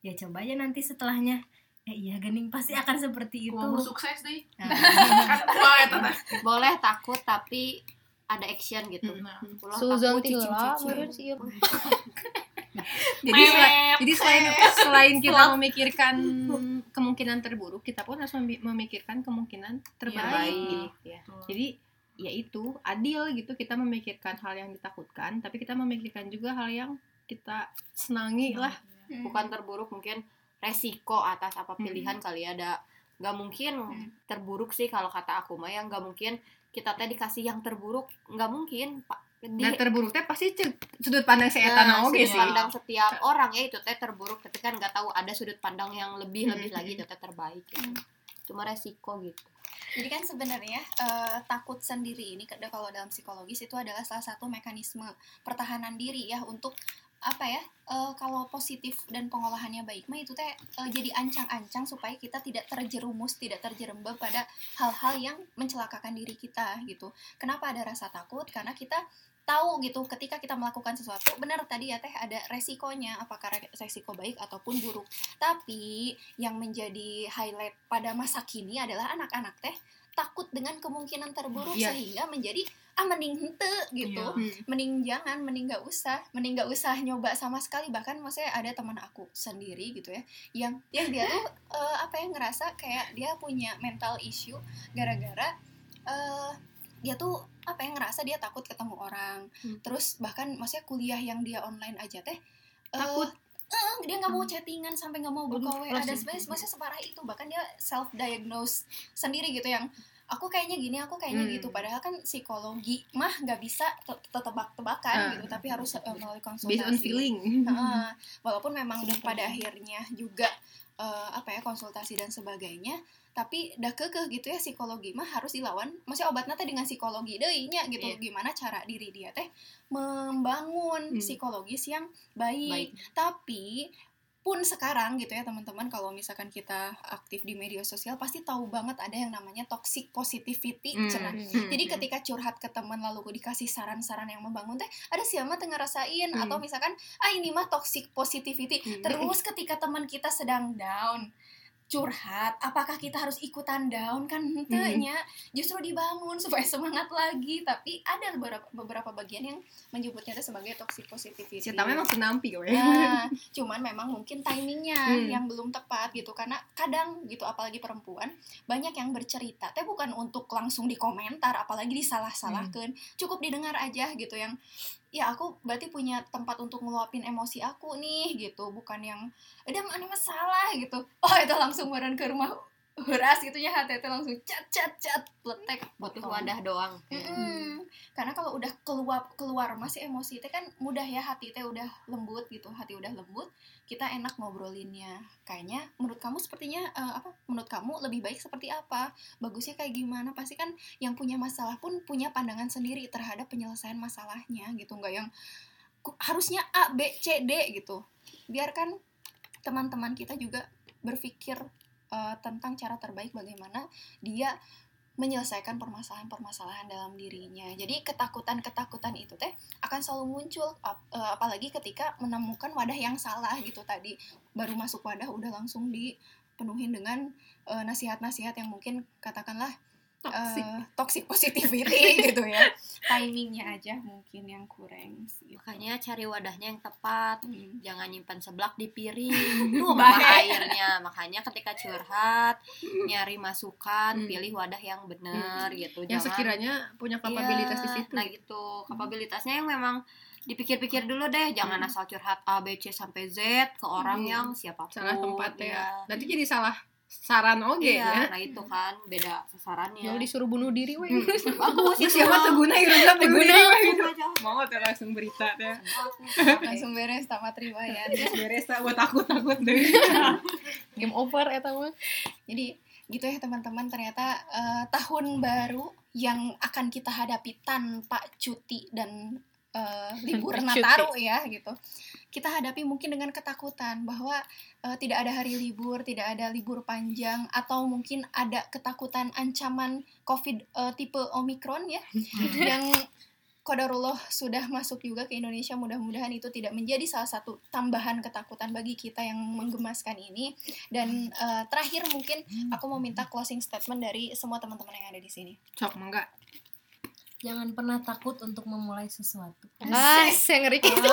Ya 0.00 0.16
coba 0.16 0.40
aja 0.40 0.56
nanti 0.56 0.80
setelahnya 0.80 1.44
eh 1.86 1.94
iya 1.94 2.18
gening 2.18 2.50
pasti 2.50 2.74
akan 2.74 2.98
seperti 3.00 3.46
itu. 3.46 3.54
Mau 3.54 3.78
sukses 3.80 4.18
deh. 4.20 4.42
Nah, 4.58 4.66
kan 5.86 6.02
boleh 6.42 6.74
takut 6.78 7.20
tapi 7.22 7.80
ada 8.26 8.42
action 8.44 8.82
gitu. 8.90 9.14
Nah, 9.16 9.38
Suzon 9.72 10.18
tila 10.20 10.74
sih 10.76 11.30
jadi 13.22 13.42
jadi 13.96 14.12
selain 14.12 14.44
selain 14.76 15.14
kita 15.16 15.30
memikirkan 15.54 16.14
kemungkinan 16.90 17.38
terburuk 17.40 17.80
kita 17.80 18.02
pun 18.02 18.18
harus 18.18 18.34
memi- 18.34 18.60
memikirkan 18.60 19.22
kemungkinan 19.22 19.78
terbaik 19.96 20.52
ya. 21.02 21.20
Jadi 21.46 21.66
ya 22.16 22.30
itu 22.30 22.62
adil 22.82 23.30
gitu 23.32 23.52
kita 23.52 23.76
memikirkan 23.76 24.36
hal 24.36 24.56
yang 24.56 24.70
ditakutkan 24.70 25.38
tapi 25.38 25.56
kita 25.56 25.72
memikirkan 25.72 26.26
juga 26.26 26.50
hal 26.52 26.68
yang 26.68 26.90
kita 27.24 27.66
senangi 27.92 28.54
lah. 28.54 28.74
Bukan 29.22 29.46
terburuk 29.48 29.88
mungkin 29.88 30.26
resiko 30.58 31.18
atas 31.18 31.54
apa 31.54 31.76
pilihan 31.76 32.16
kali 32.18 32.42
ya 32.42 32.52
ada 32.52 32.70
nggak 33.16 33.34
mungkin 33.34 33.74
terburuk 34.24 34.70
sih 34.70 34.86
kalau 34.86 35.08
kata 35.08 35.40
aku 35.40 35.56
mah 35.56 35.68
yang 35.68 35.86
nggak 35.86 36.00
mungkin 36.00 36.36
kita 36.68 36.92
teh 36.92 37.06
dikasih 37.06 37.42
yang 37.42 37.60
terburuk 37.60 38.04
nggak 38.28 38.50
mungkin 38.50 39.00
pak 39.02 39.20
di 39.38 39.62
dan 39.62 39.72
terburuk 39.74 40.10
teh 40.10 40.24
pasti 40.24 40.52
sudut 40.98 41.22
pandang 41.22 41.48
saya 41.48 41.70
Nah, 41.70 41.76
tanah 41.78 41.96
oke 42.04 42.12
sudut 42.12 42.28
sih. 42.28 42.36
pandang 42.36 42.68
setiap 42.68 43.12
orang 43.22 43.50
ya 43.52 43.62
itu 43.64 43.78
teh 43.78 43.96
terburuk 43.96 44.40
tapi 44.40 44.58
kan 44.58 44.74
nggak 44.74 44.92
tahu 44.92 45.08
ada 45.10 45.32
sudut 45.32 45.56
pandang 45.56 45.92
yang 45.92 46.16
lebih 46.16 46.44
lebih 46.46 46.68
Hmm. 46.68 46.76
lagi 46.76 46.90
itu 46.92 47.04
teh 47.04 47.16
terbaik 47.16 47.64
gitu. 47.64 47.90
cuma 48.46 48.62
resiko 48.62 49.18
gitu. 49.20 49.42
Jadi 49.96 50.06
kan 50.06 50.22
sebenarnya 50.22 50.78
eh, 50.78 51.38
takut 51.46 51.80
sendiri 51.80 52.36
ini 52.36 52.44
kalau 52.46 52.88
dalam 52.88 53.08
psikologis 53.08 53.58
itu 53.60 53.74
adalah 53.74 54.04
salah 54.04 54.22
satu 54.22 54.46
mekanisme 54.46 55.02
pertahanan 55.42 55.96
diri 55.96 56.28
ya 56.28 56.44
untuk 56.44 56.76
apa 57.18 57.44
ya 57.44 57.58
eh, 57.86 58.12
kalau 58.14 58.46
positif 58.46 59.00
dan 59.08 59.26
pengolahannya 59.26 59.82
baik 59.82 60.06
mah 60.06 60.16
itu 60.16 60.32
teh 60.32 60.46
eh, 60.46 60.88
jadi 60.88 61.10
ancang-ancang 61.16 61.84
supaya 61.84 62.14
kita 62.14 62.38
tidak 62.40 62.66
terjerumus 62.66 63.36
tidak 63.36 63.58
terjerembab 63.60 64.14
pada 64.16 64.44
hal-hal 64.76 65.14
yang 65.16 65.36
mencelakakan 65.54 66.12
diri 66.12 66.34
kita 66.34 66.78
gitu. 66.84 67.10
Kenapa 67.36 67.72
ada 67.72 67.82
rasa 67.84 68.06
takut? 68.08 68.44
Karena 68.46 68.72
kita 68.72 69.00
tahu 69.42 69.78
gitu 69.78 70.02
ketika 70.08 70.36
kita 70.36 70.58
melakukan 70.58 70.98
sesuatu 70.98 71.38
benar 71.38 71.62
tadi 71.64 71.94
ya 71.94 72.02
teh 72.02 72.10
ada 72.10 72.34
resikonya 72.50 73.14
apakah 73.16 73.54
re- 73.54 73.70
resiko 73.78 74.10
baik 74.10 74.34
ataupun 74.42 74.74
buruk 74.82 75.06
tapi 75.38 76.10
yang 76.34 76.58
menjadi 76.58 77.30
highlight 77.30 77.78
pada 77.86 78.10
masa 78.10 78.42
kini 78.42 78.82
adalah 78.82 79.06
anak-anak 79.14 79.54
teh 79.62 79.70
takut 80.18 80.50
dengan 80.50 80.74
kemungkinan 80.82 81.30
terburuk 81.30 81.78
Iya. 81.78 81.94
sehingga 81.94 82.26
menjadi 82.26 82.66
ah 82.96 83.04
mending 83.04 83.36
hente 83.36 83.72
gitu 83.92 84.16
Iya. 84.16 84.32
Hmm. 84.32 84.64
mending 84.66 84.92
jangan 85.02 85.36
mending 85.38 85.68
nggak 85.68 85.84
usah 85.84 86.16
mending 86.30 86.56
nggak 86.56 86.66
usah 86.66 86.96
nyoba 86.98 87.32
sama 87.32 87.58
sekali 87.58 87.88
bahkan 87.88 88.16
maksudnya 88.16 88.48
ada 88.50 88.72
teman 88.72 88.96
aku 88.96 89.28
sendiri 89.30 89.92
gitu 89.92 90.10
ya 90.10 90.22
yang 90.54 90.80
yang 90.90 91.08
dia 91.10 91.24
tuh 91.26 91.44
eh, 91.70 91.96
apa 91.98 92.14
ya 92.14 92.26
ngerasa 92.26 92.72
kayak 92.74 93.12
dia 93.12 93.36
punya 93.36 93.76
mental 93.78 94.16
issue 94.18 94.56
gara-gara 94.90 95.60
eh 96.02 96.52
dia 96.98 97.14
tuh 97.14 97.36
apa 97.62 97.78
ya 97.78 97.92
ngerasa 97.92 98.20
dia 98.22 98.36
takut 98.36 98.62
ketemu 98.62 98.96
orang 98.96 99.44
Hmm. 99.60 99.76
terus 99.80 100.16
bahkan 100.16 100.56
maksudnya 100.56 100.84
kuliah 100.84 101.20
yang 101.20 101.40
dia 101.40 101.60
online 101.60 101.94
aja 101.96 102.18
teh 102.20 102.32
eh, 102.32 102.40
Takut. 102.90 103.28
eh, 103.68 103.94
dia 104.02 104.16
nggak 104.16 104.32
mau 104.32 104.42
chattingan 104.42 104.96
sampai 104.96 105.20
nggak 105.20 105.30
mau 105.30 105.44
buka 105.44 105.68
WA 105.76 106.00
dan 106.00 106.16
sebenarnya 106.16 106.48
maksudnya 106.48 106.72
separah 106.72 106.98
itu 106.98 107.20
bahkan 107.20 107.44
dia 107.44 107.60
self 107.76 108.08
diagnose 108.10 108.88
sendiri 109.12 109.52
gitu 109.52 109.68
yang 109.68 109.84
aku 110.26 110.46
kayaknya 110.46 110.76
gini 110.76 110.96
aku 110.96 111.14
kayaknya 111.14 111.44
Hmm. 111.44 111.54
gitu 111.54 111.68
padahal 111.68 111.98
kan 111.98 112.14
psikologi 112.20 113.06
mah 113.12 113.30
nggak 113.38 113.58
bisa 113.58 113.86
te- 114.02 114.18
tetebak-tebakan 114.28 115.16
Ah. 115.16 115.30
gitu 115.32 115.46
tapi 115.46 115.66
harus 115.68 115.94
eh, 115.94 116.02
melalui 116.12 116.40
konsultasi 116.40 116.70
based 116.72 116.84
on 116.84 116.96
feeling 116.96 117.36
Heeh. 117.62 118.08
walaupun 118.46 118.72
memang 118.72 119.00
pada 119.20 119.44
akhirnya 119.44 120.02
juga 120.12 120.50
eh, 120.96 121.28
apa 121.30 121.50
ya 121.50 121.60
konsultasi 121.60 122.14
dan 122.14 122.28
sebagainya 122.28 122.98
tapi 123.30 123.68
dah 123.76 123.92
kekeh 123.92 124.26
gitu 124.30 124.48
ya 124.48 124.56
psikologi 124.56 125.12
mah 125.12 125.28
harus 125.28 125.52
dilawan 125.52 125.92
maksudnya 126.02 126.28
obatnya 126.28 126.54
teh 126.54 126.64
dengan 126.64 126.82
psikologi 126.82 127.36
deh 127.36 127.52
nya 127.68 127.84
gitu 127.84 128.08
Iya. 128.08 128.16
gimana 128.18 128.48
cara 128.50 128.80
diri 128.82 129.10
dia 129.10 129.28
teh 129.30 129.46
membangun 129.88 131.10
Hmm. 131.10 131.16
psikologis 131.16 131.86
yang 131.86 132.04
baik. 132.32 132.90
Baik. 132.90 132.90
tapi 133.12 133.92
pun 134.46 134.62
sekarang 134.62 135.18
gitu 135.18 135.34
ya 135.34 135.42
teman-teman 135.42 135.90
kalau 135.90 136.14
misalkan 136.14 136.46
kita 136.46 136.94
aktif 137.02 137.42
di 137.42 137.58
media 137.58 137.82
sosial 137.82 138.14
pasti 138.14 138.46
tahu 138.46 138.70
banget 138.70 138.94
ada 139.02 139.10
yang 139.12 139.34
namanya 139.34 139.66
toxic 139.66 140.14
positivity 140.14 140.94
Hmm. 140.94 141.10
cenah. 141.10 141.34
Hmm. 141.34 141.66
Jadi 141.66 141.84
ketika 141.90 142.22
curhat 142.22 142.62
ke 142.62 142.70
teman 142.70 143.02
lalu 143.02 143.42
dikasih 143.42 143.66
saran-saran 143.66 144.30
yang 144.30 144.46
membangun 144.46 144.78
teh 144.78 144.86
ada 145.10 145.26
siapa 145.26 145.58
tengah 145.58 145.74
rasain 145.74 146.30
Hmm. 146.30 146.46
atau 146.46 146.62
misalkan 146.62 146.94
ah 147.18 147.34
ini 147.34 147.50
mah 147.50 147.66
toxic 147.66 148.14
positivity 148.14 148.78
Hmm. 148.78 149.02
terus 149.02 149.42
ketika 149.42 149.82
teman 149.82 150.06
kita 150.06 150.30
sedang 150.30 150.78
down 150.78 151.34
curhat 151.86 152.58
apakah 152.58 152.98
kita 152.98 153.14
harus 153.22 153.38
ikutan 153.38 153.86
down? 153.86 154.26
Kan 154.26 154.42
hentenya 154.42 155.14
justru 155.54 155.78
dibangun 155.78 156.34
supaya 156.42 156.66
semangat 156.66 157.06
lagi. 157.10 157.62
Tapi 157.62 158.02
ada 158.02 158.34
beberapa 158.34 158.66
beberapa 158.74 159.10
bagian 159.14 159.54
yang 159.54 159.58
menyebutnya 159.94 160.34
itu 160.34 160.42
sebagai 160.42 160.74
toxic 160.74 161.06
positivity. 161.06 161.62
Kita 161.62 161.86
memang 161.86 162.06
senampi 162.06 162.58
we. 162.58 162.74
Nah, 162.74 163.30
cuman 163.56 163.80
memang 163.80 164.10
mungkin 164.10 164.42
timingnya 164.42 164.98
Hmm. 165.06 165.30
yang 165.30 165.44
belum 165.46 165.70
tepat 165.70 166.10
gitu. 166.12 166.34
Karena 166.34 166.58
kadang 166.74 167.22
gitu 167.30 167.46
apalagi 167.46 167.78
perempuan 167.78 168.34
banyak 168.66 168.90
yang 168.92 169.14
bercerita. 169.14 169.70
Teh 169.70 169.86
bukan 169.86 170.10
untuk 170.12 170.50
langsung 170.50 170.90
dikomentar 170.90 171.54
apalagi 171.54 171.94
disalah-salahkan. 171.94 172.90
Cukup 173.14 173.38
didengar 173.38 173.78
aja 173.78 174.10
gitu 174.18 174.34
yang 174.34 174.58
ya 175.16 175.32
aku 175.32 175.56
berarti 175.64 175.88
punya 175.88 176.20
tempat 176.28 176.60
untuk 176.60 176.84
ngeluapin 176.84 177.24
emosi 177.24 177.64
aku 177.64 177.96
nih 177.96 178.36
gitu. 178.36 178.68
Bukan 178.70 179.00
yang 179.00 179.20
ada 179.64 179.80
mana 179.80 180.04
masalah 180.04 180.70
gitu. 180.76 181.04
Oh 181.24 181.36
itu 181.40 181.54
langsung 181.56 181.88
meren 181.88 182.14
ke 182.14 182.28
rumah 182.28 182.52
beras 182.96 183.44
gitu 183.44 183.60
ya 183.60 183.68
hati 183.68 184.00
itu 184.00 184.08
langsung 184.08 184.36
cat 184.48 184.64
cat 184.72 184.92
cat 184.96 185.22
pletek 185.44 185.84
butuh 186.00 186.24
wadah 186.24 186.58
doang 186.64 186.96
Mm-mm. 187.12 187.84
Karena 188.16 188.32
kalau 188.32 188.56
udah 188.56 188.72
keluar 188.80 189.28
keluar 189.36 189.76
masih 189.76 190.08
emosi 190.08 190.40
teh 190.40 190.48
kan 190.48 190.64
mudah 190.80 191.04
ya 191.04 191.20
hati 191.20 191.52
teh 191.52 191.60
udah 191.60 191.84
lembut 192.08 192.48
gitu, 192.48 192.72
hati 192.72 192.96
udah 192.96 193.12
lembut, 193.12 193.52
kita 193.84 194.08
enak 194.08 194.40
ngobrolinnya. 194.40 195.20
Kayaknya 195.44 195.84
menurut 196.00 196.16
kamu 196.16 196.40
sepertinya 196.40 196.80
eh, 196.96 197.12
apa? 197.20 197.36
Menurut 197.44 197.68
kamu 197.68 197.92
lebih 198.08 198.24
baik 198.24 198.40
seperti 198.40 198.72
apa? 198.72 199.12
Bagusnya 199.36 199.76
kayak 199.76 199.92
gimana? 199.92 200.32
Pasti 200.32 200.56
kan 200.56 200.72
yang 200.96 201.12
punya 201.12 201.36
masalah 201.36 201.76
pun 201.76 202.00
punya 202.08 202.32
pandangan 202.32 202.72
sendiri 202.72 203.04
terhadap 203.12 203.52
penyelesaian 203.52 204.00
masalahnya 204.00 204.72
gitu, 204.80 204.96
nggak 204.96 205.12
yang 205.12 205.28
harusnya 206.24 206.64
A, 206.72 206.96
B, 206.96 207.04
C, 207.20 207.44
D 207.44 207.52
gitu. 207.76 208.00
Biarkan 208.48 208.96
teman-teman 209.60 210.16
kita 210.16 210.40
juga 210.40 210.64
berpikir 211.04 211.60
eh, 212.12 212.34
tentang 212.44 212.78
cara 212.78 212.96
terbaik 213.00 213.32
bagaimana 213.32 213.86
dia 214.22 214.54
menyelesaikan 215.16 215.80
permasalahan-permasalahan 215.80 216.92
dalam 216.92 217.16
dirinya. 217.16 217.72
Jadi 217.72 218.04
ketakutan-ketakutan 218.04 219.16
itu 219.16 219.32
teh 219.40 219.48
akan 219.80 220.00
selalu 220.04 220.24
muncul 220.28 220.76
ap- 220.84 221.08
eh, 221.12 221.30
apalagi 221.32 221.72
ketika 221.72 222.14
menemukan 222.20 222.70
wadah 222.76 222.96
yang 222.96 223.16
salah 223.16 223.56
gitu 223.64 223.80
tadi. 223.88 224.20
Baru 224.52 224.76
masuk 224.76 225.00
wadah 225.02 225.32
udah 225.32 225.48
langsung 225.48 225.88
dipenuhin 225.88 226.92
dengan 226.92 227.32
eh, 227.64 227.82
nasihat-nasihat 227.82 228.54
yang 228.60 228.68
mungkin 228.68 229.08
katakanlah 229.24 229.72
Toxic. 230.28 230.64
eh, 230.64 230.80
toxic 230.92 231.24
positivity 231.24 232.02
gitu 232.26 232.42
ya. 232.42 232.62
Timingnya 233.02 233.64
aja 233.72 233.94
mungkin 233.96 234.42
yang 234.44 234.64
kurang 234.66 235.26
sih. 235.26 235.54
makanya 235.56 235.96
cari 235.96 236.24
wadahnya 236.24 236.66
yang 236.68 236.80
tepat 236.80 237.38
Hmm. 237.42 237.78
jangan 237.78 238.06
nyimpan 238.06 238.38
seblak 238.38 238.74
di 238.74 238.86
piring 238.86 239.34
tuh 239.72 239.92
apa 239.92 240.18
airnya 240.38 240.98
makanya 241.00 241.40
ketika 241.42 241.72
curhat 241.72 242.58
nyari 243.02 243.36
masukan 243.36 244.14
Hmm. 244.16 244.26
pilih 244.26 244.52
wadah 244.54 244.78
yang 244.78 245.04
bener 245.04 245.70
gitu 245.70 246.02
Yang 246.02 246.10
Jangan- 246.20 246.24
sekiranya 246.28 246.72
punya 246.94 247.16
kapabilitas 247.16 247.78
di 247.78 247.88
Iya, 247.88 247.96
situ. 247.96 248.12
nah 248.12 248.24
gitu 248.24 248.62
kapabilitasnya 248.84 249.54
yang 249.56 249.68
memang 249.68 250.02
dipikir-pikir 250.42 251.04
dulu 251.04 251.26
deh 251.26 251.50
jangan 251.52 251.78
Hmm. 251.78 251.86
asal 251.86 252.06
curhat 252.06 252.38
A 252.44 252.58
B 252.58 252.74
C 252.74 252.90
sampai 252.90 253.26
Z 253.26 253.38
ke 253.74 253.84
orang 253.84 254.20
Hmm. 254.20 254.28
yang 254.28 254.46
siapa 254.52 254.82
pun 254.82 254.92
salah 254.92 255.14
tempat 255.14 255.58
ya. 255.58 255.66
Iya. 255.66 255.84
Nanti 256.06 256.24
jadi 256.24 256.44
salah 256.44 256.76
saran 257.06 257.62
oke 257.62 257.86
Iya, 257.86 258.02
ya. 258.02 258.22
nah 258.34 258.40
itu 258.42 258.58
kan 258.66 258.94
beda 259.06 259.46
sasarannya 259.54 260.02
Yang 260.02 260.16
disuruh 260.26 260.48
bunuh 260.50 260.74
diri 260.74 260.98
we. 260.98 261.06
bagus 261.54 262.02
Terus 262.02 262.10
itu 262.10 262.10
siapa 262.18 262.50
teguna 262.50 262.74
Iruna 262.74 263.14
teguna 263.14 263.54
Itu 263.78 264.04
aja. 264.10 264.26
Mau 264.42 264.58
tuh 264.66 264.78
langsung 264.82 265.10
berita 265.14 265.54
teh. 265.54 265.74
Langsung 266.66 266.92
beres 266.98 267.26
tamat 267.30 267.54
riwayat. 267.54 268.10
Terus 268.10 268.34
beres 268.34 268.64
tak 268.66 268.82
buat 268.82 268.98
takut 268.98 269.22
takut 269.22 269.58
deh. 269.62 269.78
Game 270.98 271.14
over 271.14 271.46
eta 271.50 271.70
mah. 271.74 271.94
Jadi 272.50 272.74
gitu 273.06 273.22
ya 273.22 273.38
teman-teman 273.38 273.86
ternyata 273.86 274.42
eh, 274.50 274.84
tahun 274.90 275.38
baru 275.38 275.86
yang 276.10 276.58
akan 276.58 276.90
kita 276.90 277.10
hadapi 277.14 277.62
tanpa 277.62 278.18
cuti 278.34 278.90
dan 278.90 279.38
eh, 279.74 280.12
libur. 280.26 280.58
Nataru 280.58 281.14
ya 281.14 281.42
gitu. 281.46 281.70
Kita 282.36 282.52
hadapi 282.52 282.84
mungkin 282.84 283.16
dengan 283.16 283.32
ketakutan 283.32 284.04
bahwa 284.04 284.36
eh, 284.84 284.96
tidak 285.00 285.24
ada 285.24 285.40
hari 285.40 285.56
libur, 285.56 286.04
tidak 286.04 286.36
ada 286.36 286.52
libur 286.52 286.84
panjang 286.84 287.48
atau 287.48 287.88
mungkin 287.88 288.28
ada 288.36 288.68
ketakutan 288.68 289.32
ancaman 289.32 290.04
Covid 290.28 290.68
eh, 290.68 290.92
tipe 291.00 291.16
Omikron 291.32 291.88
ya 291.88 292.04
yang 292.60 292.92
Kodarullah 293.66 294.14
sudah 294.30 294.70
masuk 294.70 295.02
juga 295.02 295.26
ke 295.26 295.42
Indonesia. 295.42 295.74
Mudah-mudahan 295.74 296.30
itu 296.30 296.46
tidak 296.54 296.70
menjadi 296.70 297.02
salah 297.02 297.26
satu 297.26 297.58
tambahan 297.74 298.22
ketakutan 298.22 298.70
bagi 298.70 298.94
kita 298.94 299.26
yang 299.26 299.40
menggemaskan 299.42 300.14
ini. 300.20 300.54
Dan 300.86 301.32
eh, 301.32 301.64
terakhir 301.66 302.06
mungkin 302.14 302.46
aku 302.70 302.84
mau 302.86 303.02
minta 303.02 303.26
closing 303.26 303.58
statement 303.58 303.98
dari 304.04 304.30
semua 304.38 304.62
teman-teman 304.62 304.94
yang 304.94 305.10
ada 305.10 305.18
di 305.18 305.26
sini. 305.26 305.58
Sok 305.74 305.98
mangga. 305.98 306.30
Jangan 307.38 307.68
pernah 307.70 307.98
takut 307.98 308.36
untuk 308.40 308.64
memulai 308.64 309.06
sesuatu. 309.06 309.68
Ah, 309.82 310.24
saya 310.30 310.62
ngeri 310.62 310.80
gitu. 310.80 311.04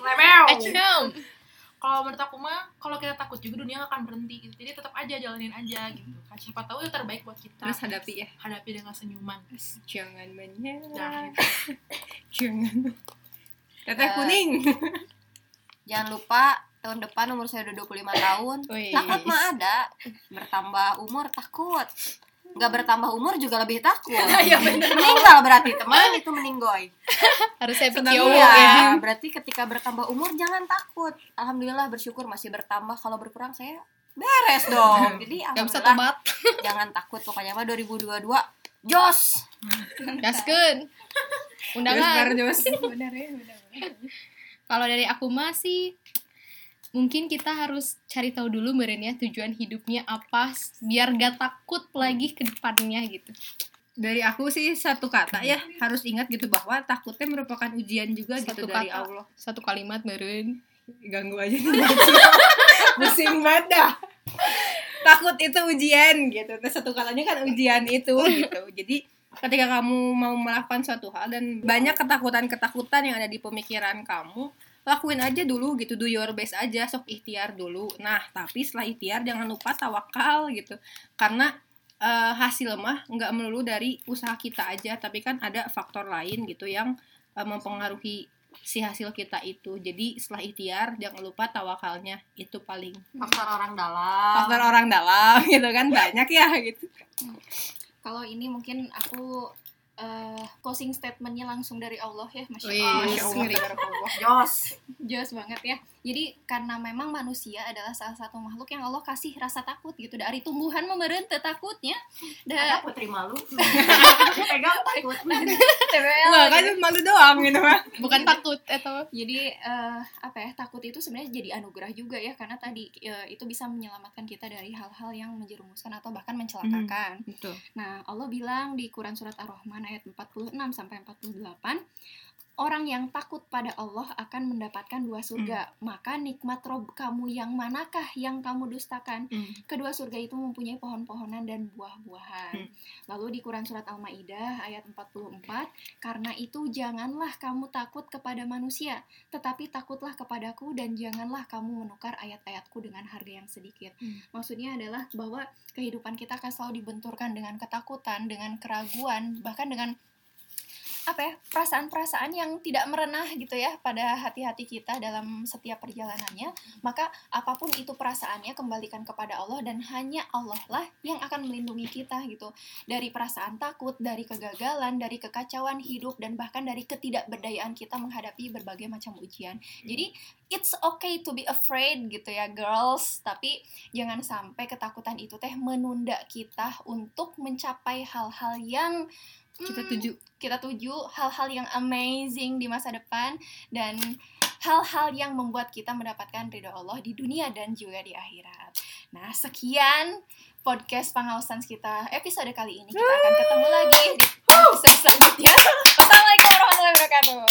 Lemel. 0.00 0.42
Acam. 0.48 1.02
Kalau 1.80 2.04
menurut 2.04 2.20
aku 2.20 2.36
mah, 2.36 2.68
kalau 2.76 3.00
kita 3.00 3.16
takut 3.16 3.40
juga 3.40 3.64
dunia 3.64 3.80
nggak 3.80 3.88
akan 3.88 4.02
berhenti 4.04 4.36
gitu. 4.38 4.52
Jadi 4.54 4.70
tetap 4.74 4.92
aja 4.92 5.16
jalanin 5.16 5.48
aja 5.50 5.88
gitu. 5.88 6.12
Kan 6.28 6.36
siapa 6.36 6.60
tahu 6.62 6.84
itu 6.84 6.92
terbaik 6.92 7.24
buat 7.24 7.34
kita. 7.34 7.56
Terus 7.58 7.80
hadapi 7.80 8.12
ya. 8.20 8.28
hadapi 8.38 8.70
dengan 8.70 8.92
senyuman. 8.92 9.40
Jangan 9.88 10.28
menyerah. 10.30 11.32
Jangan. 12.36 12.92
Teteh 13.80 14.06
Eh, 14.06 14.12
kuning. 14.12 14.50
jangan 15.82 16.12
lupa 16.12 16.52
tahun 16.78 17.00
depan 17.00 17.32
umur 17.32 17.48
saya 17.48 17.64
udah 17.66 17.76
25 17.80 18.06
tahun 18.14 18.58
Wih. 18.68 18.92
takut 18.92 19.22
mah 19.24 19.42
ada 19.50 19.76
bertambah 20.30 20.88
umur 21.02 21.26
takut 21.26 21.88
nggak 22.50 22.70
bertambah 22.70 23.10
umur 23.14 23.38
juga 23.38 23.62
lebih 23.62 23.78
takut 23.78 24.14
meninggal 24.66 25.36
berarti 25.42 25.70
teman 25.78 26.10
itu 26.20 26.30
meninggoy 26.30 26.90
Harus 27.62 27.76
saya 27.78 27.90
iya. 28.10 28.48
ya. 28.50 28.50
ya 28.56 28.88
berarti 28.98 29.30
ketika 29.30 29.68
bertambah 29.68 30.10
umur 30.10 30.34
jangan 30.34 30.66
takut 30.66 31.14
alhamdulillah 31.38 31.86
bersyukur 31.86 32.26
masih 32.26 32.50
bertambah 32.50 32.98
kalau 32.98 33.20
berkurang 33.20 33.54
saya 33.54 33.78
beres 34.18 34.66
dong 34.66 35.22
jadi 35.22 35.54
alhamdulillah 35.54 35.94
tobat. 35.94 36.16
jangan 36.66 36.88
takut 36.90 37.22
pokoknya 37.22 37.54
mah 37.54 37.64
2022 37.64 38.26
jos 38.80 39.44
Gaskeun. 40.00 40.88
Terus 40.88 41.76
Undangan. 41.76 42.32
Jos. 42.32 42.64
benar 42.80 43.12
ya 43.12 43.28
benar 43.36 43.58
Kalau 44.64 44.86
dari 44.88 45.04
aku 45.04 45.28
masih 45.28 46.00
mungkin 46.90 47.30
kita 47.30 47.54
harus 47.54 47.98
cari 48.10 48.34
tahu 48.34 48.50
dulu 48.50 48.74
meren 48.74 49.02
ya 49.02 49.14
tujuan 49.14 49.54
hidupnya 49.54 50.02
apa 50.10 50.50
biar 50.82 51.14
gak 51.14 51.38
takut 51.38 51.86
lagi 51.94 52.34
ke 52.34 52.42
depannya 52.42 53.06
gitu. 53.06 53.30
Dari 54.00 54.24
aku 54.24 54.48
sih 54.48 54.72
satu 54.74 55.10
kata 55.10 55.44
ya 55.44 55.60
harus 55.82 56.02
ingat 56.06 56.26
gitu 56.30 56.48
bahwa 56.50 56.80
takutnya 56.82 57.26
merupakan 57.28 57.68
ujian 57.74 58.10
juga 58.16 58.38
Satu 58.40 58.46
gitu 58.54 58.62
dari 58.70 58.88
kata. 58.90 59.06
Allah. 59.06 59.24
Satu 59.38 59.60
kalimat 59.62 60.02
meren. 60.02 60.62
Ganggu 61.06 61.38
aja. 61.38 61.58
Pusing 62.98 63.44
banget 63.44 63.66
dah. 63.70 63.92
Takut 65.06 65.36
itu 65.38 65.58
ujian 65.70 66.16
gitu. 66.32 66.54
Nah, 66.58 66.70
satu 66.70 66.90
katanya 66.90 67.22
kan 67.34 67.36
ujian 67.46 67.86
itu 67.86 68.14
gitu. 68.14 68.60
Jadi 68.74 68.96
ketika 69.38 69.78
kamu 69.78 69.98
mau 70.16 70.34
melakukan 70.34 70.82
suatu 70.82 71.14
hal 71.14 71.30
dan 71.30 71.62
banyak 71.62 71.94
ketakutan-ketakutan 71.94 73.06
yang 73.06 73.16
ada 73.20 73.30
di 73.30 73.38
pemikiran 73.38 74.02
kamu, 74.02 74.50
lakuin 74.84 75.20
aja 75.20 75.44
dulu 75.44 75.76
gitu, 75.76 75.94
do 75.94 76.08
your 76.08 76.32
best 76.32 76.56
aja, 76.56 76.88
sok 76.88 77.04
ikhtiar 77.06 77.52
dulu. 77.52 77.88
Nah, 78.00 78.20
tapi 78.32 78.64
setelah 78.64 78.88
ikhtiar 78.88 79.20
jangan 79.22 79.44
lupa 79.44 79.76
tawakal 79.76 80.48
gitu. 80.52 80.76
Karena 81.14 81.52
eh, 82.00 82.32
hasil 82.34 82.74
mah 82.80 83.04
nggak 83.06 83.30
melulu 83.36 83.60
dari 83.60 84.00
usaha 84.08 84.32
kita 84.34 84.72
aja, 84.72 84.96
tapi 84.96 85.20
kan 85.20 85.36
ada 85.44 85.68
faktor 85.68 86.08
lain 86.08 86.48
gitu 86.48 86.64
yang 86.64 86.96
eh, 87.36 87.46
mempengaruhi 87.46 88.26
si 88.64 88.82
hasil 88.82 89.14
kita 89.14 89.44
itu. 89.46 89.78
Jadi 89.78 90.18
setelah 90.18 90.42
ikhtiar 90.42 90.86
jangan 90.98 91.20
lupa 91.22 91.46
tawakalnya 91.52 92.18
itu 92.34 92.58
paling 92.64 92.96
faktor 93.14 93.46
orang 93.46 93.72
dalam 93.78 94.34
faktor 94.42 94.60
orang 94.60 94.86
dalam 94.90 95.38
gitu 95.54 95.68
kan 95.70 95.86
banyak 95.90 96.28
ya 96.28 96.48
gitu. 96.58 96.84
kalau 98.00 98.24
ini 98.24 98.48
mungkin 98.48 98.88
aku 98.96 99.52
eh, 100.00 100.44
closing 100.64 100.90
statementnya 100.90 101.44
langsung 101.44 101.76
dari 101.76 102.00
Allah 102.00 102.26
ya 102.32 102.44
masya 102.48 102.68
Allah, 102.72 103.04
Masya 103.04 103.22
Allah, 103.22 103.36
Ngeri. 103.36 103.54
tabarakallah. 103.54 104.10
jos 104.18 104.52
Jelas 105.00 105.30
banget 105.32 105.60
ya. 105.64 105.76
Jadi 106.00 106.32
karena 106.48 106.80
memang 106.80 107.12
manusia 107.12 107.60
adalah 107.68 107.92
salah 107.92 108.16
satu 108.16 108.40
makhluk 108.40 108.72
yang 108.72 108.88
Allah 108.88 109.04
kasih 109.04 109.36
rasa 109.36 109.60
takut 109.60 109.92
gitu. 110.00 110.16
Dari 110.16 110.40
tumbuhan 110.40 110.88
memeren 110.88 111.28
takutnya. 111.28 111.96
ada 112.48 112.80
Da 112.80 112.80
putri 112.80 113.04
malu 113.04 113.36
pegang 114.50 114.80
takut 114.80 115.18
TBL. 115.92 116.30
Enggak 116.32 116.48
kan 116.48 116.64
malu 116.80 117.00
doang 117.04 117.36
gitu 117.44 117.60
mah. 117.60 117.80
Bukan 118.00 118.20
takut 118.24 118.60
atau 118.64 119.04
Jadi 119.12 119.52
eh, 119.52 120.00
apa 120.00 120.38
ya 120.40 120.50
takut 120.56 120.80
itu 120.80 120.98
sebenarnya 121.04 121.30
jadi 121.32 121.48
anugerah 121.60 121.92
juga 121.92 122.16
ya 122.16 122.32
karena 122.32 122.56
tadi 122.56 122.88
eh, 123.04 123.28
itu 123.28 123.44
bisa 123.44 123.68
menyelamatkan 123.68 124.24
kita 124.24 124.48
dari 124.48 124.72
hal-hal 124.72 125.10
yang 125.12 125.36
menjerumuskan 125.36 125.92
atau 125.92 126.12
bahkan 126.16 126.32
mencelakakan. 126.32 127.20
Betul. 127.28 127.52
Nah, 127.76 128.00
Allah 128.08 128.26
bilang 128.32 128.74
di 128.74 128.88
Quran 128.88 129.12
surat 129.12 129.36
Ar-Rahman 129.36 129.84
ayat 129.84 130.02
46 130.08 130.56
sampai 130.72 131.04
48, 131.04 131.36
orang 132.60 132.84
yang 132.84 133.08
takut 133.08 133.40
pada 133.48 133.72
Allah 133.80 134.12
akan 134.20 134.52
mendapatkan 134.52 135.00
dua 135.00 135.24
surga. 135.24 135.80
Maka 135.80 136.20
nikmat 136.20 136.60
Rob 136.68 136.92
kamu 136.92 137.32
yang 137.32 137.56
manakah 137.56 138.04
yang 138.12 138.44
kamu 138.44 138.68
dustakan? 138.68 139.32
Hmm. 139.32 139.50
Kedua 139.64 139.96
surga 139.96 140.20
itu 140.20 140.36
mempunyai 140.36 140.76
pohon-pohonan 140.76 141.48
dan 141.48 141.72
buah-buahan. 141.72 142.54
Hmm. 142.60 142.68
Lalu 143.08 143.26
di 143.34 143.40
Quran 143.40 143.64
surat 143.64 143.88
Al-Maidah 143.88 144.60
ayat 144.68 144.84
44, 144.92 145.48
karena 146.04 146.30
itu 146.36 146.68
janganlah 146.68 147.32
kamu 147.40 147.72
takut 147.72 148.04
kepada 148.12 148.44
manusia, 148.44 149.00
tetapi 149.32 149.72
takutlah 149.72 150.12
kepadaku 150.12 150.76
dan 150.76 150.92
janganlah 150.92 151.48
kamu 151.48 151.88
menukar 151.88 152.20
ayat-ayatku 152.20 152.76
dengan 152.84 153.08
harga 153.08 153.32
yang 153.40 153.48
sedikit. 153.48 153.96
Hmm. 153.96 154.20
Maksudnya 154.36 154.76
adalah 154.76 155.08
bahwa 155.16 155.48
kehidupan 155.72 156.20
kita 156.20 156.36
akan 156.36 156.52
selalu 156.52 156.84
dibenturkan 156.84 157.32
dengan 157.32 157.56
ketakutan, 157.56 158.28
dengan 158.28 158.60
keraguan, 158.60 159.40
bahkan 159.40 159.72
dengan 159.72 159.96
apa 161.08 161.20
ya 161.20 161.32
perasaan-perasaan 161.48 162.30
yang 162.36 162.50
tidak 162.60 162.84
merenah 162.90 163.28
gitu 163.36 163.56
ya 163.56 163.76
pada 163.80 164.18
hati-hati 164.20 164.68
kita 164.68 165.00
dalam 165.00 165.48
setiap 165.48 165.80
perjalanannya 165.80 166.52
maka 166.84 167.08
apa 167.32 167.56
pun 167.56 167.72
itu 167.76 167.96
perasaannya 167.96 168.52
kembalikan 168.52 169.04
kepada 169.04 169.40
Allah 169.40 169.64
dan 169.64 169.80
hanya 169.88 170.24
Allah 170.32 170.60
lah 170.68 170.84
yang 171.00 171.20
akan 171.20 171.48
melindungi 171.48 171.88
kita 171.88 172.24
gitu. 172.28 172.52
Dari 172.84 173.08
perasaan 173.10 173.56
takut 173.56 173.96
dari 173.98 174.24
kegagalan 174.24 174.96
dari 175.00 175.16
kekacauan 175.16 175.80
hidup 175.80 176.16
dan 176.20 176.36
bahkan 176.36 176.64
dari 176.64 176.84
ketidakberdayaan 176.84 177.72
kita 177.76 177.96
menghadapi 177.96 178.52
berbagai 178.52 178.88
macam 178.88 179.16
ujian. 179.18 179.58
Jadi 179.84 180.12
it's 180.52 180.74
okay 180.80 181.20
to 181.22 181.32
be 181.32 181.44
afraid 181.48 182.08
gitu 182.08 182.30
ya 182.30 182.48
girls. 182.50 183.20
Tapi 183.24 183.60
jangan 183.92 184.20
sampai 184.24 184.64
ketakutan 184.70 185.16
itu 185.18 185.36
teh 185.36 185.52
menunda 185.56 186.18
kita 186.30 186.80
untuk 186.86 187.36
mencapai 187.40 188.06
hal-hal 188.06 188.54
yang 188.62 188.94
Kita 189.60 189.84
hmm, 189.84 189.90
tuju. 189.92 190.10
kita 190.40 190.56
tuju 190.56 190.94
hal-hal 191.20 191.48
yang 191.52 191.68
amazing 191.76 192.56
di 192.56 192.64
masa 192.64 192.88
depan 192.88 193.36
dan 193.68 194.00
hal-hal 194.60 195.12
yang 195.12 195.32
membuat 195.36 195.72
kita 195.72 195.92
mendapatkan 195.92 196.48
ridho 196.48 196.72
Allah 196.72 197.00
di 197.00 197.12
dunia 197.12 197.52
dan 197.52 197.76
juga 197.76 198.00
di 198.00 198.12
akhirat. 198.12 198.72
Nah, 199.16 199.32
sekian 199.32 200.20
podcast 200.60 201.16
pengawasan 201.16 201.64
kita 201.64 202.08
episode 202.12 202.52
kali 202.52 202.84
ini. 202.84 202.92
Kita 202.92 203.04
akan 203.04 203.32
ketemu 203.36 203.66
lagi 203.68 204.02
di 204.16 204.26
episode 204.48 204.96
selanjutnya. 205.00 205.52
Wassalamualaikum 205.98 206.48
warahmatullahi 206.52 206.94
wabarakatuh. 206.96 207.50